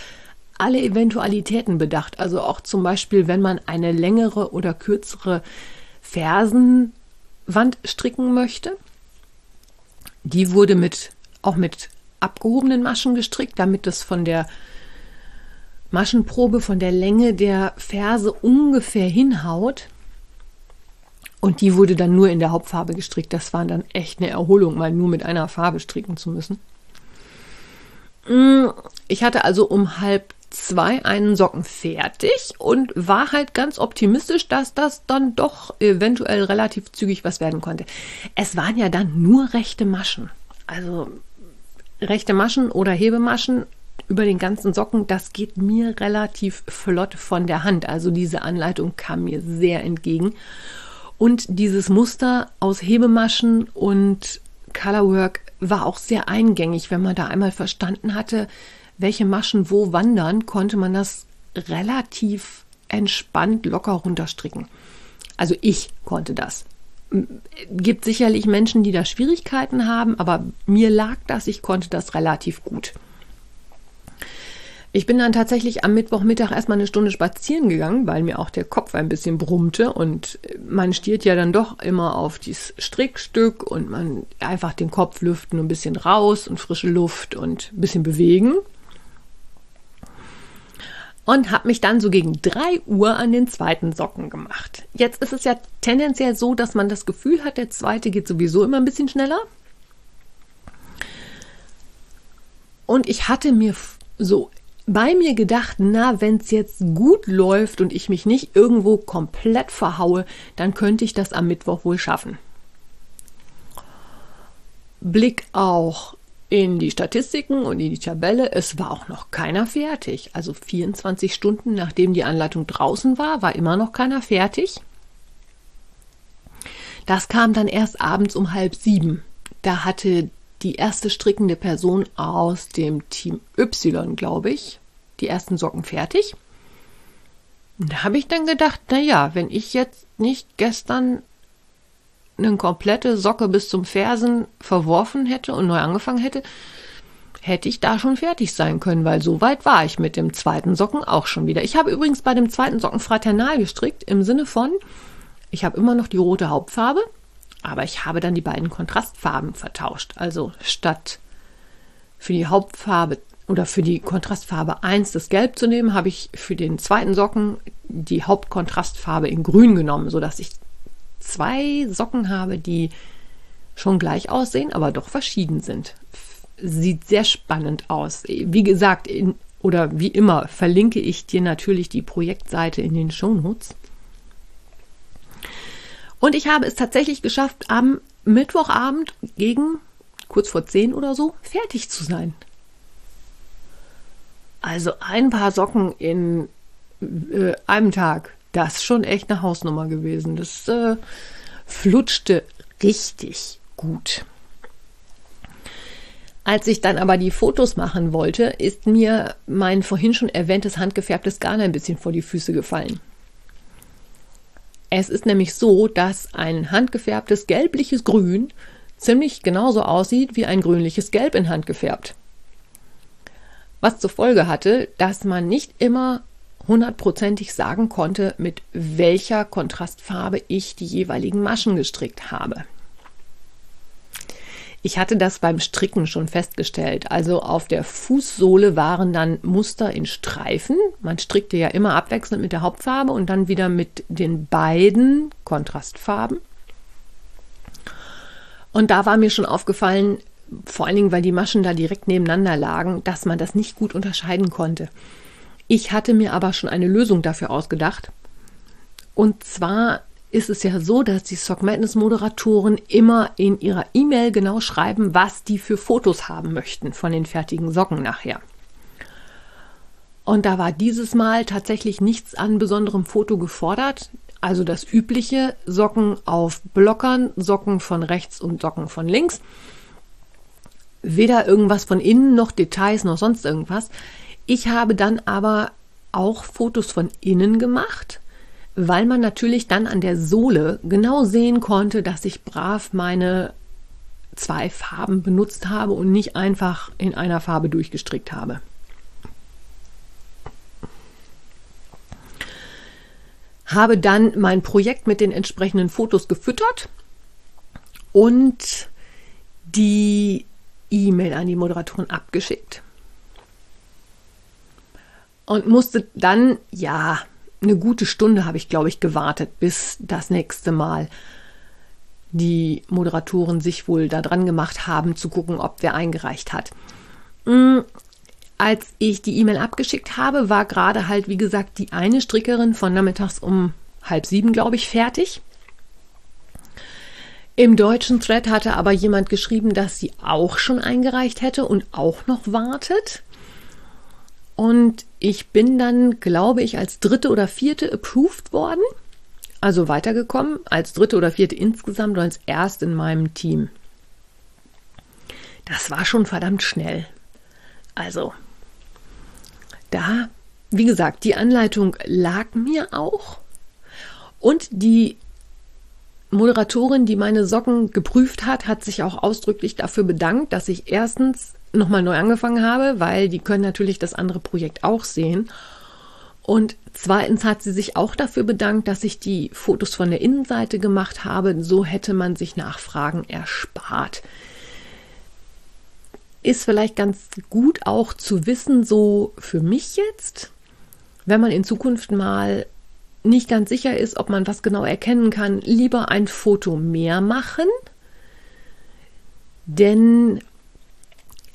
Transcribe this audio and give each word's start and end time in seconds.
alle 0.58 0.82
Eventualitäten 0.82 1.78
bedacht. 1.78 2.20
Also 2.20 2.42
auch 2.42 2.62
zum 2.62 2.84
Beispiel, 2.84 3.28
wenn 3.28 3.42
man 3.42 3.60
eine 3.66 3.92
längere 3.92 4.54
oder 4.54 4.74
kürzere 4.74 5.42
Fersenwand 6.02 7.78
stricken 7.84 8.34
möchte. 8.34 8.78
Die 10.24 10.52
wurde 10.52 10.76
mit, 10.76 11.12
auch 11.42 11.56
mit 11.56 11.90
abgehobenen 12.20 12.84
Maschen 12.84 13.16
gestrickt, 13.16 13.60
damit 13.60 13.88
es 13.88 14.04
von 14.04 14.26
der 14.26 14.48
Maschenprobe, 15.92 16.60
von 16.62 16.80
der 16.80 16.92
Länge 16.92 17.34
der 17.34 17.74
Ferse 17.78 18.32
ungefähr 18.34 19.08
hinhaut. 19.08 19.88
Und 21.40 21.62
die 21.62 21.76
wurde 21.76 21.96
dann 21.96 22.16
nur 22.16 22.30
in 22.30 22.40
der 22.40 22.52
Hauptfarbe 22.52 22.94
gestrickt. 22.94 23.32
Das 23.32 23.54
war 23.54 23.64
dann 23.66 23.84
echt 23.94 24.20
eine 24.20 24.30
Erholung, 24.30 24.78
mal 24.78 24.92
nur 24.92 25.08
mit 25.08 25.24
einer 25.24 25.48
Farbe 25.48 25.80
stricken 25.80 26.18
zu 26.18 26.32
müssen. 26.32 26.60
Mm, 28.28 28.68
ich 29.08 29.24
hatte 29.24 29.46
also 29.46 29.68
um 29.68 30.00
halb 30.00 30.34
zwei 30.50 31.04
einen 31.06 31.36
Socken 31.36 31.64
fertig 31.64 32.54
und 32.58 32.92
war 32.96 33.32
halt 33.32 33.54
ganz 33.54 33.80
optimistisch, 33.80 34.48
dass 34.48 34.74
das 34.74 35.06
dann 35.06 35.36
doch 35.36 35.76
eventuell 35.80 36.44
relativ 36.44 36.92
zügig 36.92 37.24
was 37.24 37.40
werden 37.40 37.62
konnte. 37.62 37.86
Es 38.36 38.56
waren 38.56 38.78
ja 38.78 38.90
dann 38.90 39.22
nur 39.22 39.54
rechte 39.54 39.86
Maschen. 39.86 40.30
Also 40.66 41.10
rechte 42.02 42.34
Maschen 42.34 42.72
oder 42.72 42.92
Hebemaschen 42.92 43.66
über 44.08 44.24
den 44.24 44.38
ganzen 44.38 44.74
Socken, 44.74 45.08
das 45.08 45.34
geht 45.34 45.58
mir 45.58 46.00
relativ 46.00 46.64
flott 46.68 47.16
von 47.16 47.46
der 47.48 47.64
Hand. 47.64 47.90
Also 47.90 48.12
diese 48.12 48.42
Anleitung 48.42 48.94
kam 48.96 49.26
mir 49.26 49.42
sehr 49.42 49.84
entgegen. 49.84 50.34
Und 51.18 51.46
dieses 51.50 51.90
Muster 51.90 52.52
aus 52.60 52.82
Hebemaschen 52.82 53.64
und 53.74 54.40
Colorwork 54.74 55.42
war 55.60 55.86
auch 55.86 55.98
sehr 55.98 56.30
eingängig, 56.30 56.92
wenn 56.92 57.02
man 57.02 57.16
da 57.16 57.26
einmal 57.26 57.52
verstanden 57.52 58.14
hatte, 58.14 58.48
welche 58.98 59.26
Maschen 59.26 59.70
wo 59.70 59.94
wandern, 59.94 60.46
konnte 60.46 60.78
man 60.78 60.94
das 60.94 61.26
relativ 61.56 62.66
entspannt 62.88 63.66
locker 63.66 63.94
runterstricken. 63.94 64.68
Also 65.38 65.56
ich 65.62 65.90
konnte 66.06 66.34
das. 66.34 66.66
Gibt 67.72 68.04
sicherlich 68.04 68.46
Menschen, 68.46 68.84
die 68.84 68.92
da 68.92 69.06
Schwierigkeiten 69.06 69.88
haben, 69.88 70.20
aber 70.20 70.46
mir 70.66 70.90
lag 70.90 71.18
das, 71.28 71.48
ich 71.48 71.62
konnte 71.62 71.90
das 71.90 72.16
relativ 72.16 72.64
gut. 72.64 72.94
Ich 74.94 75.06
bin 75.06 75.20
dann 75.20 75.32
tatsächlich 75.32 75.84
am 75.84 75.94
Mittwochmittag 75.94 76.52
erstmal 76.52 76.78
eine 76.78 76.88
Stunde 76.88 77.12
spazieren 77.12 77.70
gegangen, 77.70 78.08
weil 78.08 78.24
mir 78.24 78.40
auch 78.40 78.50
der 78.50 78.64
Kopf 78.64 78.96
ein 78.96 79.10
bisschen 79.10 79.38
brummte 79.38 79.94
und 79.94 80.40
man 80.68 80.92
stiert 80.94 81.24
ja 81.24 81.36
dann 81.36 81.54
doch 81.54 81.80
immer 81.80 82.18
auf 82.18 82.40
dieses 82.40 82.74
Strickstück 82.80 83.64
und 83.64 83.90
man 83.90 84.24
einfach 84.40 84.74
den 84.74 84.90
Kopf 84.90 85.22
lüften, 85.22 85.60
ein 85.60 85.68
bisschen 85.68 85.98
raus 85.98 86.48
und 86.48 86.60
frische 86.60 86.90
Luft 86.90 87.36
und 87.36 87.72
ein 87.74 87.82
bisschen 87.82 88.04
bewegen. 88.04 88.56
Und 91.28 91.52
habe 91.52 91.68
mich 91.68 91.82
dann 91.82 92.00
so 92.00 92.10
gegen 92.10 92.42
3 92.42 92.84
Uhr 92.86 93.18
an 93.18 93.34
den 93.34 93.48
zweiten 93.50 93.92
Socken 93.92 94.30
gemacht. 94.30 94.88
Jetzt 94.94 95.22
ist 95.22 95.34
es 95.34 95.44
ja 95.44 95.60
tendenziell 95.82 96.38
so, 96.38 96.56
dass 96.56 96.74
man 96.74 96.88
das 96.88 97.06
Gefühl 97.06 97.44
hat, 97.44 97.58
der 97.58 97.70
zweite 97.70 98.12
geht 98.12 98.30
sowieso 98.30 98.64
immer 98.64 98.78
ein 98.78 98.86
bisschen 98.86 99.10
schneller. 99.10 99.40
Und 102.86 103.10
ich 103.10 103.28
hatte 103.28 103.52
mir 103.52 103.76
so 104.18 104.50
bei 104.86 105.16
mir 105.16 105.34
gedacht, 105.34 105.76
na, 105.80 106.22
wenn 106.22 106.38
es 106.38 106.50
jetzt 106.50 106.80
gut 106.96 107.28
läuft 107.28 107.82
und 107.82 107.92
ich 107.92 108.08
mich 108.08 108.26
nicht 108.26 108.56
irgendwo 108.56 108.96
komplett 108.96 109.70
verhaue, 109.70 110.26
dann 110.56 110.74
könnte 110.74 111.04
ich 111.04 111.14
das 111.14 111.34
am 111.34 111.48
Mittwoch 111.48 111.84
wohl 111.84 111.98
schaffen. 111.98 112.38
Blick 115.02 115.46
auch 115.52 116.17
in 116.50 116.80
die 116.80 116.92
Statistiken 116.92 117.64
und 117.64 117.80
in 117.80 117.92
die 117.92 118.00
Tabelle. 118.00 118.52
Es 118.52 118.80
war 118.80 118.92
auch 118.92 119.08
noch 119.08 119.32
keiner 119.32 119.68
fertig. 119.68 120.32
Also 120.34 120.54
24 120.54 121.34
Stunden 121.34 121.74
nachdem 121.74 122.14
die 122.14 122.24
Anleitung 122.24 122.66
draußen 122.68 123.18
war, 123.18 123.42
war 123.42 123.56
immer 123.56 123.76
noch 123.76 123.92
keiner 123.92 124.22
fertig. 124.22 124.80
Das 127.06 127.28
kam 127.28 127.54
dann 127.54 127.68
erst 127.68 128.02
abends 128.02 128.36
um 128.36 128.54
halb 128.54 128.76
sieben. 128.76 129.24
Da 129.62 129.84
hatte 129.86 130.30
die 130.62 130.76
erste 130.76 131.10
strickende 131.10 131.56
Person 131.56 132.06
aus 132.16 132.70
dem 132.70 133.08
Team 133.10 133.40
Y, 133.58 134.16
glaube 134.16 134.50
ich, 134.50 134.80
die 135.20 135.28
ersten 135.28 135.58
Socken 135.58 135.84
fertig. 135.84 136.36
Da 137.78 138.04
habe 138.04 138.18
ich 138.18 138.28
dann 138.28 138.46
gedacht, 138.46 138.82
na 138.90 139.00
ja, 139.00 139.36
wenn 139.36 139.52
ich 139.52 139.74
jetzt 139.74 140.06
nicht 140.18 140.58
gestern 140.58 141.22
eine 142.38 142.56
komplette 142.58 143.18
Socke 143.18 143.48
bis 143.48 143.70
zum 143.70 143.86
Fersen 143.86 144.46
verworfen 144.60 145.26
hätte 145.26 145.54
und 145.54 145.68
neu 145.68 145.78
angefangen 145.78 146.20
hätte, 146.20 146.44
hätte 147.42 147.70
ich 147.70 147.80
da 147.80 147.98
schon 147.98 148.18
fertig 148.18 148.54
sein 148.54 148.80
können, 148.80 149.06
weil 149.06 149.22
so 149.22 149.42
weit 149.42 149.66
war 149.66 149.86
ich 149.86 150.00
mit 150.00 150.16
dem 150.16 150.34
zweiten 150.34 150.76
Socken 150.76 151.04
auch 151.04 151.28
schon 151.28 151.48
wieder. 151.48 151.64
Ich 151.64 151.76
habe 151.76 151.92
übrigens 151.92 152.22
bei 152.22 152.34
dem 152.34 152.50
zweiten 152.50 152.80
Socken 152.80 153.00
fraternal 153.00 153.58
gestrickt, 153.58 154.04
im 154.04 154.24
Sinne 154.24 154.46
von, 154.46 154.72
ich 155.50 155.64
habe 155.64 155.78
immer 155.78 155.96
noch 155.96 156.08
die 156.08 156.18
rote 156.18 156.50
Hauptfarbe, 156.50 157.02
aber 157.64 157.84
ich 157.84 158.06
habe 158.06 158.20
dann 158.20 158.36
die 158.36 158.42
beiden 158.42 158.70
Kontrastfarben 158.70 159.54
vertauscht. 159.54 160.14
Also 160.18 160.52
statt 160.62 161.20
für 162.18 162.34
die 162.34 162.48
Hauptfarbe 162.48 163.20
oder 163.48 163.66
für 163.66 163.82
die 163.82 164.00
Kontrastfarbe 164.00 164.84
1 164.84 165.14
das 165.14 165.30
Gelb 165.30 165.58
zu 165.58 165.68
nehmen, 165.68 165.94
habe 165.94 166.10
ich 166.10 166.30
für 166.34 166.56
den 166.56 166.78
zweiten 166.78 167.14
Socken 167.14 167.58
die 167.84 168.24
Hauptkontrastfarbe 168.24 169.30
in 169.30 169.44
Grün 169.44 169.76
genommen, 169.76 170.10
sodass 170.10 170.40
ich 170.40 170.52
zwei 171.20 171.88
Socken 171.90 172.30
habe, 172.30 172.58
die 172.58 172.90
schon 173.76 174.00
gleich 174.00 174.30
aussehen, 174.30 174.74
aber 174.74 174.92
doch 174.92 175.10
verschieden 175.10 175.62
sind. 175.62 175.96
Sieht 176.62 177.06
sehr 177.06 177.24
spannend 177.24 177.86
aus. 177.90 178.24
Wie 178.28 178.64
gesagt, 178.64 179.08
in, 179.08 179.36
oder 179.62 180.00
wie 180.00 180.08
immer 180.08 180.48
verlinke 180.48 181.00
ich 181.00 181.26
dir 181.26 181.42
natürlich 181.42 181.90
die 181.90 182.02
Projektseite 182.02 182.82
in 182.82 182.94
den 182.94 183.12
Shownotes. 183.12 183.76
Und 186.20 186.34
ich 186.34 186.48
habe 186.48 186.66
es 186.66 186.76
tatsächlich 186.76 187.22
geschafft, 187.22 187.66
am 187.70 188.02
Mittwochabend 188.26 189.14
gegen 189.38 189.80
kurz 190.28 190.50
vor 190.50 190.66
10 190.66 190.94
oder 190.94 191.16
so 191.16 191.36
fertig 191.42 191.90
zu 191.90 192.04
sein. 192.04 192.34
Also 194.62 194.94
ein 195.00 195.30
paar 195.30 195.52
Socken 195.52 195.94
in 196.00 196.50
äh, 197.02 197.54
einem 197.68 197.92
Tag, 197.92 198.34
das 198.52 198.76
ist 198.76 198.84
schon 198.84 199.04
echt 199.04 199.30
eine 199.30 199.42
Hausnummer 199.42 199.88
gewesen. 199.88 200.36
Das 200.36 200.68
äh, 200.68 200.96
flutschte 201.66 202.44
richtig 202.82 203.60
gut. 203.76 204.26
Als 206.44 206.66
ich 206.68 206.80
dann 206.80 206.98
aber 206.98 207.18
die 207.18 207.32
Fotos 207.32 207.76
machen 207.76 208.14
wollte, 208.14 208.46
ist 208.46 208.88
mir 208.88 209.36
mein 209.48 209.84
vorhin 209.84 210.14
schon 210.14 210.30
erwähntes 210.30 210.78
handgefärbtes 210.78 211.42
Garn 211.42 211.60
ein 211.60 211.74
bisschen 211.74 211.98
vor 211.98 212.14
die 212.14 212.22
Füße 212.22 212.54
gefallen. 212.54 213.02
Es 214.90 215.10
ist 215.10 215.26
nämlich 215.26 215.54
so, 215.54 215.90
dass 215.90 216.34
ein 216.34 216.72
handgefärbtes 216.72 217.48
gelbliches 217.48 218.06
Grün 218.06 218.54
ziemlich 218.96 219.44
genauso 219.44 219.82
aussieht 219.82 220.38
wie 220.38 220.46
ein 220.46 220.62
grünliches 220.62 221.12
Gelb 221.12 221.36
in 221.36 221.50
Hand 221.50 221.66
gefärbt. 221.66 222.16
Was 223.82 224.00
zur 224.00 224.10
Folge 224.10 224.48
hatte, 224.48 224.88
dass 224.98 225.24
man 225.24 225.48
nicht 225.48 225.74
immer 225.80 226.24
hundertprozentig 226.68 227.54
sagen 227.54 227.90
konnte, 227.90 228.36
mit 228.38 228.62
welcher 228.74 229.46
Kontrastfarbe 229.46 230.42
ich 230.48 230.76
die 230.76 230.86
jeweiligen 230.86 231.42
Maschen 231.42 231.76
gestrickt 231.76 232.32
habe. 232.32 232.66
Ich 234.84 234.98
hatte 234.98 235.18
das 235.18 235.40
beim 235.40 235.60
Stricken 235.60 236.08
schon 236.08 236.28
festgestellt. 236.28 237.12
Also 237.12 237.42
auf 237.42 237.68
der 237.68 237.84
Fußsohle 237.84 238.76
waren 238.76 239.12
dann 239.12 239.40
Muster 239.42 239.92
in 239.92 240.06
Streifen. 240.06 240.78
Man 241.02 241.18
strickte 241.18 241.58
ja 241.58 241.68
immer 241.68 241.96
abwechselnd 241.96 242.42
mit 242.42 242.52
der 242.52 242.62
Hauptfarbe 242.62 243.12
und 243.12 243.30
dann 243.30 243.48
wieder 243.48 243.70
mit 243.70 244.06
den 244.08 244.46
beiden 244.46 245.32
Kontrastfarben. 245.44 246.40
Und 248.72 248.92
da 248.92 249.06
war 249.06 249.18
mir 249.18 249.30
schon 249.30 249.46
aufgefallen, 249.46 250.20
vor 250.66 250.86
allen 250.86 250.96
Dingen, 250.96 251.12
weil 251.12 251.22
die 251.22 251.32
Maschen 251.32 251.64
da 251.64 251.74
direkt 251.74 252.08
nebeneinander 252.08 252.56
lagen, 252.56 253.04
dass 253.04 253.26
man 253.26 253.38
das 253.38 253.56
nicht 253.56 253.76
gut 253.76 253.96
unterscheiden 253.96 254.50
konnte. 254.50 254.88
Ich 255.68 255.92
hatte 255.92 256.14
mir 256.14 256.34
aber 256.34 256.54
schon 256.54 256.70
eine 256.70 256.88
Lösung 256.88 257.22
dafür 257.22 257.52
ausgedacht. 257.52 258.12
Und 259.14 259.44
zwar 259.44 260.02
ist 260.32 260.50
es 260.50 260.64
ja 260.64 260.80
so, 260.80 261.04
dass 261.04 261.24
die 261.24 261.36
Sock 261.36 261.64
Madness 261.64 261.96
Moderatoren 261.96 262.78
immer 262.88 263.32
in 263.38 263.60
ihrer 263.60 263.86
E-Mail 263.94 264.32
genau 264.32 264.60
schreiben, 264.60 265.14
was 265.14 265.44
die 265.44 265.58
für 265.58 265.78
Fotos 265.78 266.30
haben 266.30 266.54
möchten 266.54 266.94
von 266.94 267.12
den 267.12 267.26
fertigen 267.26 267.72
Socken 267.72 268.02
nachher. 268.02 268.42
Und 270.24 270.46
da 270.46 270.58
war 270.58 270.74
dieses 270.74 271.16
Mal 271.16 271.46
tatsächlich 271.46 272.02
nichts 272.02 272.36
an 272.36 272.58
besonderem 272.58 273.06
Foto 273.06 273.38
gefordert. 273.38 274.10
Also 274.42 274.66
das 274.66 274.86
übliche 274.92 275.56
Socken 275.66 276.18
auf 276.26 276.62
Blockern, 276.74 277.32
Socken 277.38 277.80
von 277.80 278.04
rechts 278.04 278.42
und 278.42 278.62
Socken 278.62 278.90
von 278.90 279.08
links. 279.08 279.40
Weder 281.02 281.48
irgendwas 281.48 281.86
von 281.86 282.02
innen 282.02 282.36
noch 282.36 282.52
Details 282.52 283.06
noch 283.06 283.18
sonst 283.18 283.46
irgendwas. 283.46 283.90
Ich 284.50 284.70
habe 284.70 284.96
dann 284.96 285.22
aber 285.26 285.72
auch 286.14 286.46
Fotos 286.46 286.94
von 286.94 287.10
innen 287.20 287.60
gemacht, 287.60 288.22
weil 288.76 289.06
man 289.06 289.20
natürlich 289.20 289.68
dann 289.68 289.86
an 289.86 290.00
der 290.00 290.16
Sohle 290.18 290.80
genau 290.84 291.26
sehen 291.26 291.60
konnte, 291.60 292.02
dass 292.02 292.24
ich 292.24 292.44
brav 292.44 292.94
meine 292.94 293.54
zwei 294.36 294.70
Farben 294.70 295.22
benutzt 295.22 295.68
habe 295.68 295.92
und 295.92 296.14
nicht 296.14 296.38
einfach 296.38 296.92
in 296.98 297.14
einer 297.14 297.42
Farbe 297.42 297.68
durchgestrickt 297.68 298.32
habe. 298.32 298.62
Habe 303.66 303.98
dann 303.98 304.40
mein 304.40 304.62
Projekt 304.62 305.08
mit 305.08 305.20
den 305.20 305.34
entsprechenden 305.34 305.90
Fotos 305.90 306.30
gefüttert 306.30 306.88
und 308.14 308.88
die 309.66 310.46
E-Mail 310.90 311.34
an 311.34 311.48
die 311.48 311.58
Moderatoren 311.58 312.10
abgeschickt 312.10 312.82
und 315.48 315.66
musste 315.66 316.06
dann, 316.14 316.60
ja, 316.72 317.20
eine 317.62 317.76
gute 317.76 318.06
Stunde 318.06 318.46
habe 318.46 318.58
ich, 318.58 318.70
glaube 318.70 318.90
ich, 318.90 319.00
gewartet, 319.00 319.60
bis 319.60 319.98
das 320.00 320.30
nächste 320.30 320.72
Mal 320.72 321.10
die 322.32 322.84
Moderatoren 322.90 323.62
sich 323.62 323.88
wohl 323.88 324.10
daran 324.10 324.46
gemacht 324.46 324.86
haben, 324.86 325.16
zu 325.16 325.30
gucken, 325.30 325.58
ob 325.58 325.78
wer 325.82 325.96
eingereicht 325.96 326.54
hat. 326.54 326.72
Mm, 327.46 327.80
als 328.58 328.88
ich 329.00 329.22
die 329.22 329.40
E-Mail 329.40 329.58
abgeschickt 329.58 330.18
habe, 330.18 330.50
war 330.50 330.66
gerade 330.66 331.08
halt, 331.08 331.28
wie 331.30 331.38
gesagt, 331.38 331.80
die 331.80 331.94
eine 331.94 332.22
Strickerin 332.22 332.74
von 332.74 332.94
nachmittags 332.94 333.40
um 333.40 333.74
halb 334.04 334.26
sieben, 334.26 334.52
glaube 334.52 334.76
ich, 334.76 334.90
fertig. 334.90 335.42
Im 337.56 337.76
deutschen 337.76 338.20
Thread 338.20 338.50
hatte 338.50 338.76
aber 338.76 338.92
jemand 338.92 339.30
geschrieben, 339.30 339.74
dass 339.74 339.98
sie 339.98 340.12
auch 340.22 340.58
schon 340.58 340.80
eingereicht 340.80 341.42
hätte 341.42 341.66
und 341.66 341.86
auch 341.92 342.28
noch 342.28 342.42
wartet. 342.46 343.24
Und 344.58 345.06
ich 345.20 345.50
bin 345.50 345.78
dann, 345.78 346.20
glaube 346.20 346.64
ich, 346.64 346.80
als 346.80 347.00
dritte 347.00 347.30
oder 347.30 347.48
vierte 347.48 347.94
approved 347.94 348.52
worden. 348.52 348.82
Also 349.62 349.88
weitergekommen, 349.88 350.60
als 350.66 350.94
dritte 350.94 351.16
oder 351.16 351.32
vierte 351.32 351.56
insgesamt 351.56 352.18
und 352.18 352.24
als 352.24 352.40
erst 352.48 352.82
in 352.82 352.96
meinem 352.96 353.36
Team. 353.36 353.70
Das 355.66 355.92
war 355.92 356.06
schon 356.06 356.26
verdammt 356.26 356.64
schnell. 356.64 357.06
Also, 357.94 358.34
da, 359.92 360.30
wie 360.72 360.86
gesagt, 360.86 361.24
die 361.24 361.36
Anleitung 361.36 361.96
lag 362.06 362.56
mir 362.56 362.88
auch. 362.94 363.38
Und 364.40 364.70
die 364.72 365.18
Moderatorin, 366.30 367.06
die 367.06 367.16
meine 367.16 367.46
Socken 367.46 367.92
geprüft 367.92 368.46
hat, 368.46 368.68
hat 368.68 368.84
sich 368.84 369.04
auch 369.04 369.24
ausdrücklich 369.24 369.76
dafür 369.76 370.04
bedankt, 370.04 370.52
dass 370.52 370.68
ich 370.68 370.92
erstens 370.92 371.54
nochmal 371.72 372.04
neu 372.04 372.16
angefangen 372.16 372.64
habe, 372.64 373.00
weil 373.00 373.30
die 373.30 373.40
können 373.40 373.64
natürlich 373.64 374.00
das 374.00 374.14
andere 374.14 374.40
Projekt 374.40 374.84
auch 374.84 375.04
sehen. 375.04 375.50
Und 376.42 376.76
zweitens 376.94 377.44
hat 377.44 377.62
sie 377.62 377.72
sich 377.72 377.98
auch 377.98 378.16
dafür 378.16 378.44
bedankt, 378.44 378.88
dass 378.88 379.04
ich 379.04 379.20
die 379.20 379.50
Fotos 379.54 379.96
von 379.96 380.10
der 380.10 380.22
Innenseite 380.22 380.80
gemacht 380.80 381.26
habe. 381.26 381.64
So 381.64 381.84
hätte 381.86 382.14
man 382.14 382.36
sich 382.36 382.56
Nachfragen 382.56 383.26
erspart. 383.28 384.24
Ist 386.44 386.64
vielleicht 386.64 386.96
ganz 386.96 387.28
gut 387.50 387.82
auch 387.86 388.14
zu 388.14 388.46
wissen, 388.46 388.86
so 388.86 389.34
für 389.38 389.60
mich 389.60 389.98
jetzt, 389.98 390.52
wenn 391.26 391.42
man 391.42 391.52
in 391.52 391.66
Zukunft 391.66 392.12
mal 392.12 392.66
nicht 393.28 393.50
ganz 393.50 393.70
sicher 393.70 393.98
ist, 393.98 394.18
ob 394.18 394.30
man 394.30 394.48
was 394.48 394.62
genau 394.62 394.84
erkennen 394.84 395.30
kann, 395.30 395.62
lieber 395.62 396.10
ein 396.10 396.28
Foto 396.28 396.76
mehr 396.76 397.22
machen. 397.22 397.68
Denn 399.66 400.40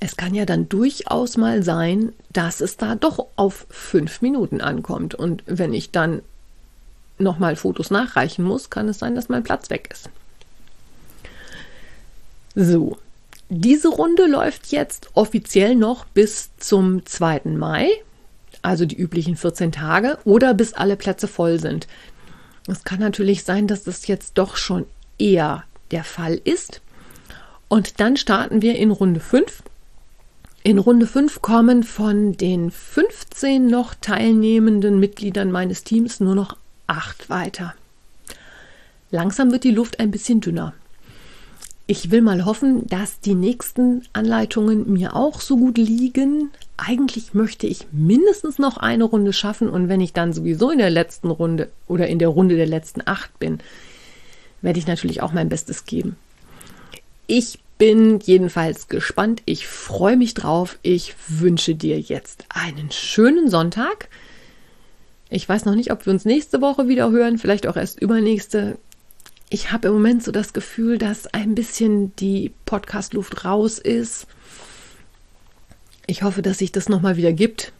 es 0.00 0.16
kann 0.16 0.34
ja 0.34 0.44
dann 0.44 0.68
durchaus 0.68 1.36
mal 1.36 1.62
sein, 1.62 2.12
dass 2.32 2.60
es 2.60 2.76
da 2.76 2.94
doch 2.94 3.26
auf 3.36 3.66
fünf 3.70 4.20
Minuten 4.20 4.60
ankommt. 4.60 5.14
Und 5.14 5.44
wenn 5.46 5.72
ich 5.72 5.92
dann 5.92 6.22
nochmal 7.18 7.56
Fotos 7.56 7.90
nachreichen 7.90 8.44
muss, 8.44 8.68
kann 8.68 8.88
es 8.88 8.98
sein, 8.98 9.14
dass 9.14 9.28
mein 9.28 9.44
Platz 9.44 9.70
weg 9.70 9.88
ist. 9.92 10.10
So, 12.54 12.98
diese 13.48 13.88
Runde 13.88 14.26
läuft 14.26 14.72
jetzt 14.72 15.10
offiziell 15.14 15.74
noch 15.74 16.04
bis 16.04 16.50
zum 16.58 17.06
2. 17.06 17.42
Mai, 17.44 17.88
also 18.62 18.86
die 18.86 18.96
üblichen 18.96 19.36
14 19.36 19.72
Tage, 19.72 20.18
oder 20.24 20.54
bis 20.54 20.72
alle 20.72 20.96
Plätze 20.96 21.28
voll 21.28 21.58
sind. 21.58 21.86
Es 22.68 22.84
kann 22.84 23.00
natürlich 23.00 23.44
sein, 23.44 23.66
dass 23.66 23.84
das 23.84 24.06
jetzt 24.06 24.38
doch 24.38 24.56
schon 24.56 24.86
eher 25.18 25.64
der 25.90 26.04
Fall 26.04 26.40
ist. 26.44 26.80
Und 27.68 28.00
dann 28.00 28.16
starten 28.16 28.62
wir 28.62 28.76
in 28.76 28.90
Runde 28.90 29.20
5 29.20 29.62
in 30.64 30.78
Runde 30.78 31.08
5 31.08 31.42
kommen 31.42 31.82
von 31.82 32.36
den 32.36 32.70
15 32.70 33.66
noch 33.66 33.94
teilnehmenden 33.94 35.00
Mitgliedern 35.00 35.50
meines 35.50 35.82
Teams 35.82 36.20
nur 36.20 36.36
noch 36.36 36.56
8 36.86 37.28
weiter. 37.28 37.74
Langsam 39.10 39.50
wird 39.50 39.64
die 39.64 39.72
Luft 39.72 39.98
ein 39.98 40.12
bisschen 40.12 40.40
dünner. 40.40 40.72
Ich 41.86 42.10
will 42.10 42.22
mal 42.22 42.44
hoffen, 42.44 42.86
dass 42.86 43.20
die 43.20 43.34
nächsten 43.34 44.02
Anleitungen 44.12 44.92
mir 44.92 45.16
auch 45.16 45.40
so 45.40 45.56
gut 45.56 45.78
liegen. 45.78 46.50
Eigentlich 46.76 47.34
möchte 47.34 47.66
ich 47.66 47.86
mindestens 47.90 48.58
noch 48.58 48.76
eine 48.76 49.04
Runde 49.04 49.32
schaffen 49.32 49.68
und 49.68 49.88
wenn 49.88 50.00
ich 50.00 50.12
dann 50.12 50.32
sowieso 50.32 50.70
in 50.70 50.78
der 50.78 50.90
letzten 50.90 51.30
Runde 51.30 51.70
oder 51.88 52.06
in 52.06 52.18
der 52.18 52.28
Runde 52.28 52.56
der 52.56 52.66
letzten 52.66 53.02
acht 53.04 53.36
bin, 53.38 53.58
werde 54.62 54.78
ich 54.78 54.86
natürlich 54.86 55.22
auch 55.22 55.32
mein 55.32 55.48
Bestes 55.48 55.84
geben. 55.84 56.16
Ich 57.26 57.58
bin 57.78 58.20
jedenfalls 58.20 58.86
gespannt. 58.86 59.42
Ich 59.44 59.66
freue 59.66 60.16
mich 60.16 60.34
drauf. 60.34 60.78
Ich 60.82 61.16
wünsche 61.28 61.74
dir 61.74 61.98
jetzt 61.98 62.44
einen 62.48 62.92
schönen 62.92 63.50
Sonntag. 63.50 64.08
Ich 65.30 65.48
weiß 65.48 65.64
noch 65.64 65.74
nicht, 65.74 65.90
ob 65.90 66.06
wir 66.06 66.12
uns 66.12 66.24
nächste 66.24 66.60
Woche 66.60 66.86
wieder 66.86 67.10
hören, 67.10 67.38
vielleicht 67.38 67.66
auch 67.66 67.76
erst 67.76 68.00
übernächste. 68.00 68.78
Ich 69.52 69.70
habe 69.70 69.88
im 69.88 69.92
Moment 69.92 70.22
so 70.24 70.32
das 70.32 70.54
Gefühl, 70.54 70.96
dass 70.96 71.26
ein 71.26 71.54
bisschen 71.54 72.16
die 72.16 72.54
Podcast-Luft 72.64 73.44
raus 73.44 73.78
ist. 73.78 74.26
Ich 76.06 76.22
hoffe, 76.22 76.40
dass 76.40 76.56
sich 76.56 76.72
das 76.72 76.88
nochmal 76.88 77.18
wieder 77.18 77.34
gibt. 77.34 77.74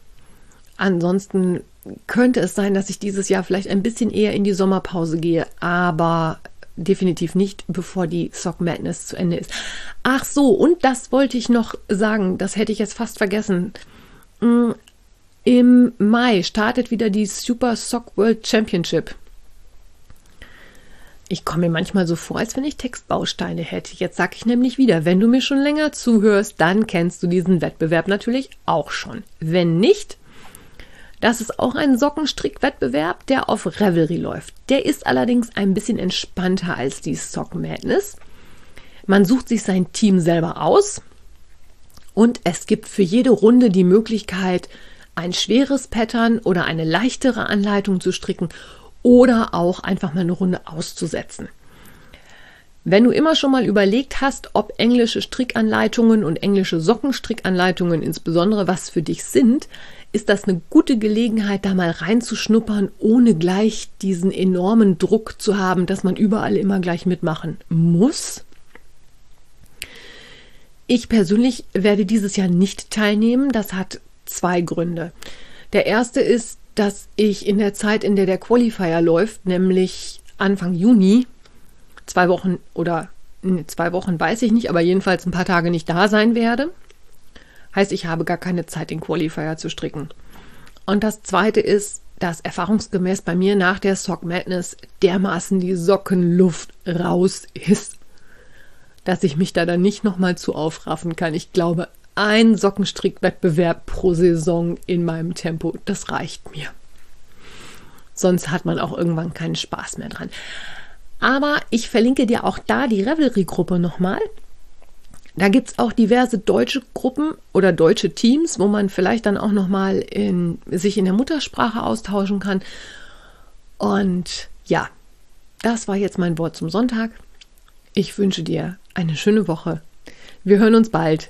Ansonsten 0.77 1.61
könnte 2.05 2.41
es 2.41 2.53
sein, 2.53 2.75
dass 2.75 2.91
ich 2.91 2.99
dieses 2.99 3.27
Jahr 3.27 3.43
vielleicht 3.43 3.69
ein 3.69 3.81
bisschen 3.81 4.11
eher 4.11 4.33
in 4.33 4.43
die 4.43 4.53
Sommerpause 4.53 5.17
gehe, 5.17 5.47
aber 5.59 6.39
definitiv 6.75 7.33
nicht, 7.33 7.63
bevor 7.67 8.05
die 8.05 8.29
Sock 8.31 8.61
Madness 8.61 9.07
zu 9.07 9.15
Ende 9.15 9.37
ist. 9.37 9.51
Ach 10.03 10.25
so, 10.25 10.51
und 10.51 10.83
das 10.83 11.11
wollte 11.11 11.39
ich 11.39 11.49
noch 11.49 11.73
sagen, 11.89 12.37
das 12.37 12.55
hätte 12.55 12.71
ich 12.71 12.77
jetzt 12.77 12.93
fast 12.93 13.17
vergessen. 13.17 13.73
Mm, 14.41 14.73
Im 15.43 15.93
Mai 15.97 16.43
startet 16.43 16.91
wieder 16.91 17.09
die 17.09 17.25
Super 17.25 17.75
Sock 17.75 18.15
World 18.15 18.45
Championship. 18.45 19.15
Ich 21.33 21.45
komme 21.45 21.61
mir 21.61 21.71
manchmal 21.71 22.05
so 22.05 22.15
vor, 22.15 22.37
als 22.37 22.55
wenn 22.55 22.63
ich 22.63 22.77
Textbausteine 22.77 23.63
hätte. 23.63 23.95
Jetzt 23.95 24.17
sage 24.17 24.33
ich 24.35 24.45
nämlich 24.45 24.77
wieder, 24.77 25.03
wenn 25.03 25.19
du 25.19 25.27
mir 25.27 25.41
schon 25.41 25.57
länger 25.57 25.91
zuhörst, 25.91 26.61
dann 26.61 26.85
kennst 26.85 27.23
du 27.23 27.27
diesen 27.27 27.59
Wettbewerb 27.59 28.07
natürlich 28.07 28.51
auch 28.67 28.91
schon. 28.91 29.23
Wenn 29.39 29.79
nicht, 29.79 30.17
das 31.21 31.41
ist 31.41 31.57
auch 31.57 31.73
ein 31.73 31.97
Sockenstrickwettbewerb, 31.97 33.25
der 33.25 33.49
auf 33.49 33.65
Revelry 33.65 34.17
läuft. 34.17 34.53
Der 34.69 34.85
ist 34.85 35.07
allerdings 35.07 35.49
ein 35.55 35.73
bisschen 35.73 35.97
entspannter 35.97 36.77
als 36.77 37.01
die 37.01 37.15
Sock 37.15 37.55
Madness. 37.55 38.15
Man 39.07 39.25
sucht 39.25 39.49
sich 39.49 39.63
sein 39.63 39.91
Team 39.91 40.19
selber 40.19 40.61
aus 40.61 41.01
und 42.13 42.41
es 42.43 42.67
gibt 42.67 42.87
für 42.87 43.01
jede 43.01 43.31
Runde 43.31 43.71
die 43.71 43.83
Möglichkeit, 43.83 44.69
ein 45.15 45.33
schweres 45.33 45.87
Pattern 45.87 46.37
oder 46.37 46.65
eine 46.65 46.83
leichtere 46.83 47.47
Anleitung 47.47 48.01
zu 48.01 48.11
stricken 48.11 48.49
oder 49.03 49.53
auch 49.53 49.81
einfach 49.81 50.13
mal 50.13 50.21
eine 50.21 50.31
Runde 50.31 50.61
auszusetzen. 50.65 51.49
Wenn 52.85 53.05
du 53.05 53.11
immer 53.11 53.35
schon 53.35 53.51
mal 53.51 53.65
überlegt 53.65 54.19
hast, 54.19 54.49
ob 54.53 54.73
englische 54.77 55.21
Strickanleitungen 55.21 56.25
und 56.25 56.43
englische 56.43 56.81
Sockenstrickanleitungen 56.81 58.01
insbesondere 58.01 58.67
was 58.67 58.89
für 58.89 59.01
dich 59.01 59.23
sind, 59.23 59.69
ist 60.11 60.27
das 60.27 60.43
eine 60.43 60.61
gute 60.69 60.97
Gelegenheit, 60.97 61.63
da 61.63 61.73
mal 61.73 61.91
reinzuschnuppern, 61.91 62.91
ohne 62.99 63.35
gleich 63.35 63.89
diesen 64.01 64.31
enormen 64.31 64.97
Druck 64.97 65.41
zu 65.41 65.57
haben, 65.57 65.85
dass 65.85 66.03
man 66.03 66.17
überall 66.17 66.57
immer 66.57 66.79
gleich 66.81 67.05
mitmachen 67.05 67.57
muss. 67.69 68.43
Ich 70.85 71.07
persönlich 71.07 71.63
werde 71.71 72.05
dieses 72.05 72.35
Jahr 72.35 72.49
nicht 72.49 72.91
teilnehmen. 72.91 73.51
Das 73.51 73.71
hat 73.71 74.01
zwei 74.25 74.59
Gründe. 74.59 75.13
Der 75.71 75.85
erste 75.85 76.19
ist, 76.19 76.59
dass 76.75 77.07
ich 77.15 77.47
in 77.47 77.57
der 77.57 77.73
Zeit, 77.73 78.03
in 78.03 78.15
der 78.15 78.25
der 78.25 78.37
Qualifier 78.37 79.01
läuft, 79.01 79.45
nämlich 79.45 80.21
Anfang 80.37 80.73
Juni, 80.73 81.27
zwei 82.05 82.29
Wochen 82.29 82.57
oder 82.73 83.09
zwei 83.67 83.91
Wochen 83.91 84.19
weiß 84.19 84.41
ich 84.41 84.51
nicht, 84.51 84.69
aber 84.69 84.81
jedenfalls 84.81 85.25
ein 85.25 85.31
paar 85.31 85.45
Tage 85.45 85.69
nicht 85.69 85.89
da 85.89 86.07
sein 86.07 86.35
werde. 86.35 86.71
Heißt, 87.75 87.91
ich 87.91 88.05
habe 88.05 88.23
gar 88.25 88.37
keine 88.37 88.65
Zeit, 88.65 88.89
den 88.89 89.01
Qualifier 89.01 89.57
zu 89.57 89.69
stricken. 89.69 90.09
Und 90.85 91.03
das 91.03 91.23
zweite 91.23 91.59
ist, 91.59 92.01
dass 92.19 92.39
erfahrungsgemäß 92.39 93.21
bei 93.21 93.35
mir 93.35 93.55
nach 93.55 93.79
der 93.79 93.95
Sock 93.95 94.23
Madness 94.23 94.77
dermaßen 95.01 95.59
die 95.59 95.75
Sockenluft 95.75 96.69
raus 96.87 97.47
ist, 97.53 97.97
dass 99.03 99.23
ich 99.23 99.35
mich 99.35 99.53
da 99.53 99.65
dann 99.65 99.81
nicht 99.81 100.03
nochmal 100.03 100.37
zu 100.37 100.55
aufraffen 100.55 101.15
kann. 101.15 101.33
Ich 101.33 101.51
glaube, 101.51 101.89
ein 102.15 102.57
Sockenstrickwettbewerb 102.57 103.85
pro 103.85 104.13
Saison 104.13 104.77
in 104.85 105.05
meinem 105.05 105.33
Tempo, 105.33 105.75
das 105.85 106.09
reicht 106.09 106.55
mir. 106.55 106.67
Sonst 108.13 108.51
hat 108.51 108.65
man 108.65 108.79
auch 108.79 108.95
irgendwann 108.95 109.33
keinen 109.33 109.55
Spaß 109.55 109.97
mehr 109.97 110.09
dran. 110.09 110.29
Aber 111.19 111.57
ich 111.69 111.89
verlinke 111.89 112.25
dir 112.25 112.43
auch 112.43 112.59
da 112.59 112.87
die 112.87 113.01
Revelry-Gruppe 113.01 113.79
nochmal. 113.79 114.19
Da 115.35 115.49
gibt 115.49 115.69
es 115.69 115.79
auch 115.79 115.91
diverse 115.91 116.37
deutsche 116.37 116.83
Gruppen 116.93 117.33
oder 117.53 117.71
deutsche 117.71 118.11
Teams, 118.13 118.59
wo 118.59 118.67
man 118.67 118.89
vielleicht 118.89 119.25
dann 119.25 119.37
auch 119.37 119.51
nochmal 119.51 119.97
in, 119.97 120.59
sich 120.67 120.97
in 120.97 121.05
der 121.05 121.13
Muttersprache 121.13 121.81
austauschen 121.81 122.39
kann. 122.39 122.61
Und 123.79 124.49
ja, 124.65 124.89
das 125.63 125.87
war 125.87 125.95
jetzt 125.95 126.19
mein 126.19 126.37
Wort 126.37 126.55
zum 126.55 126.69
Sonntag. 126.69 127.11
Ich 127.95 128.17
wünsche 128.17 128.43
dir 128.43 128.77
eine 128.93 129.15
schöne 129.15 129.47
Woche. 129.47 129.81
Wir 130.43 130.59
hören 130.59 130.75
uns 130.75 130.89
bald. 130.89 131.29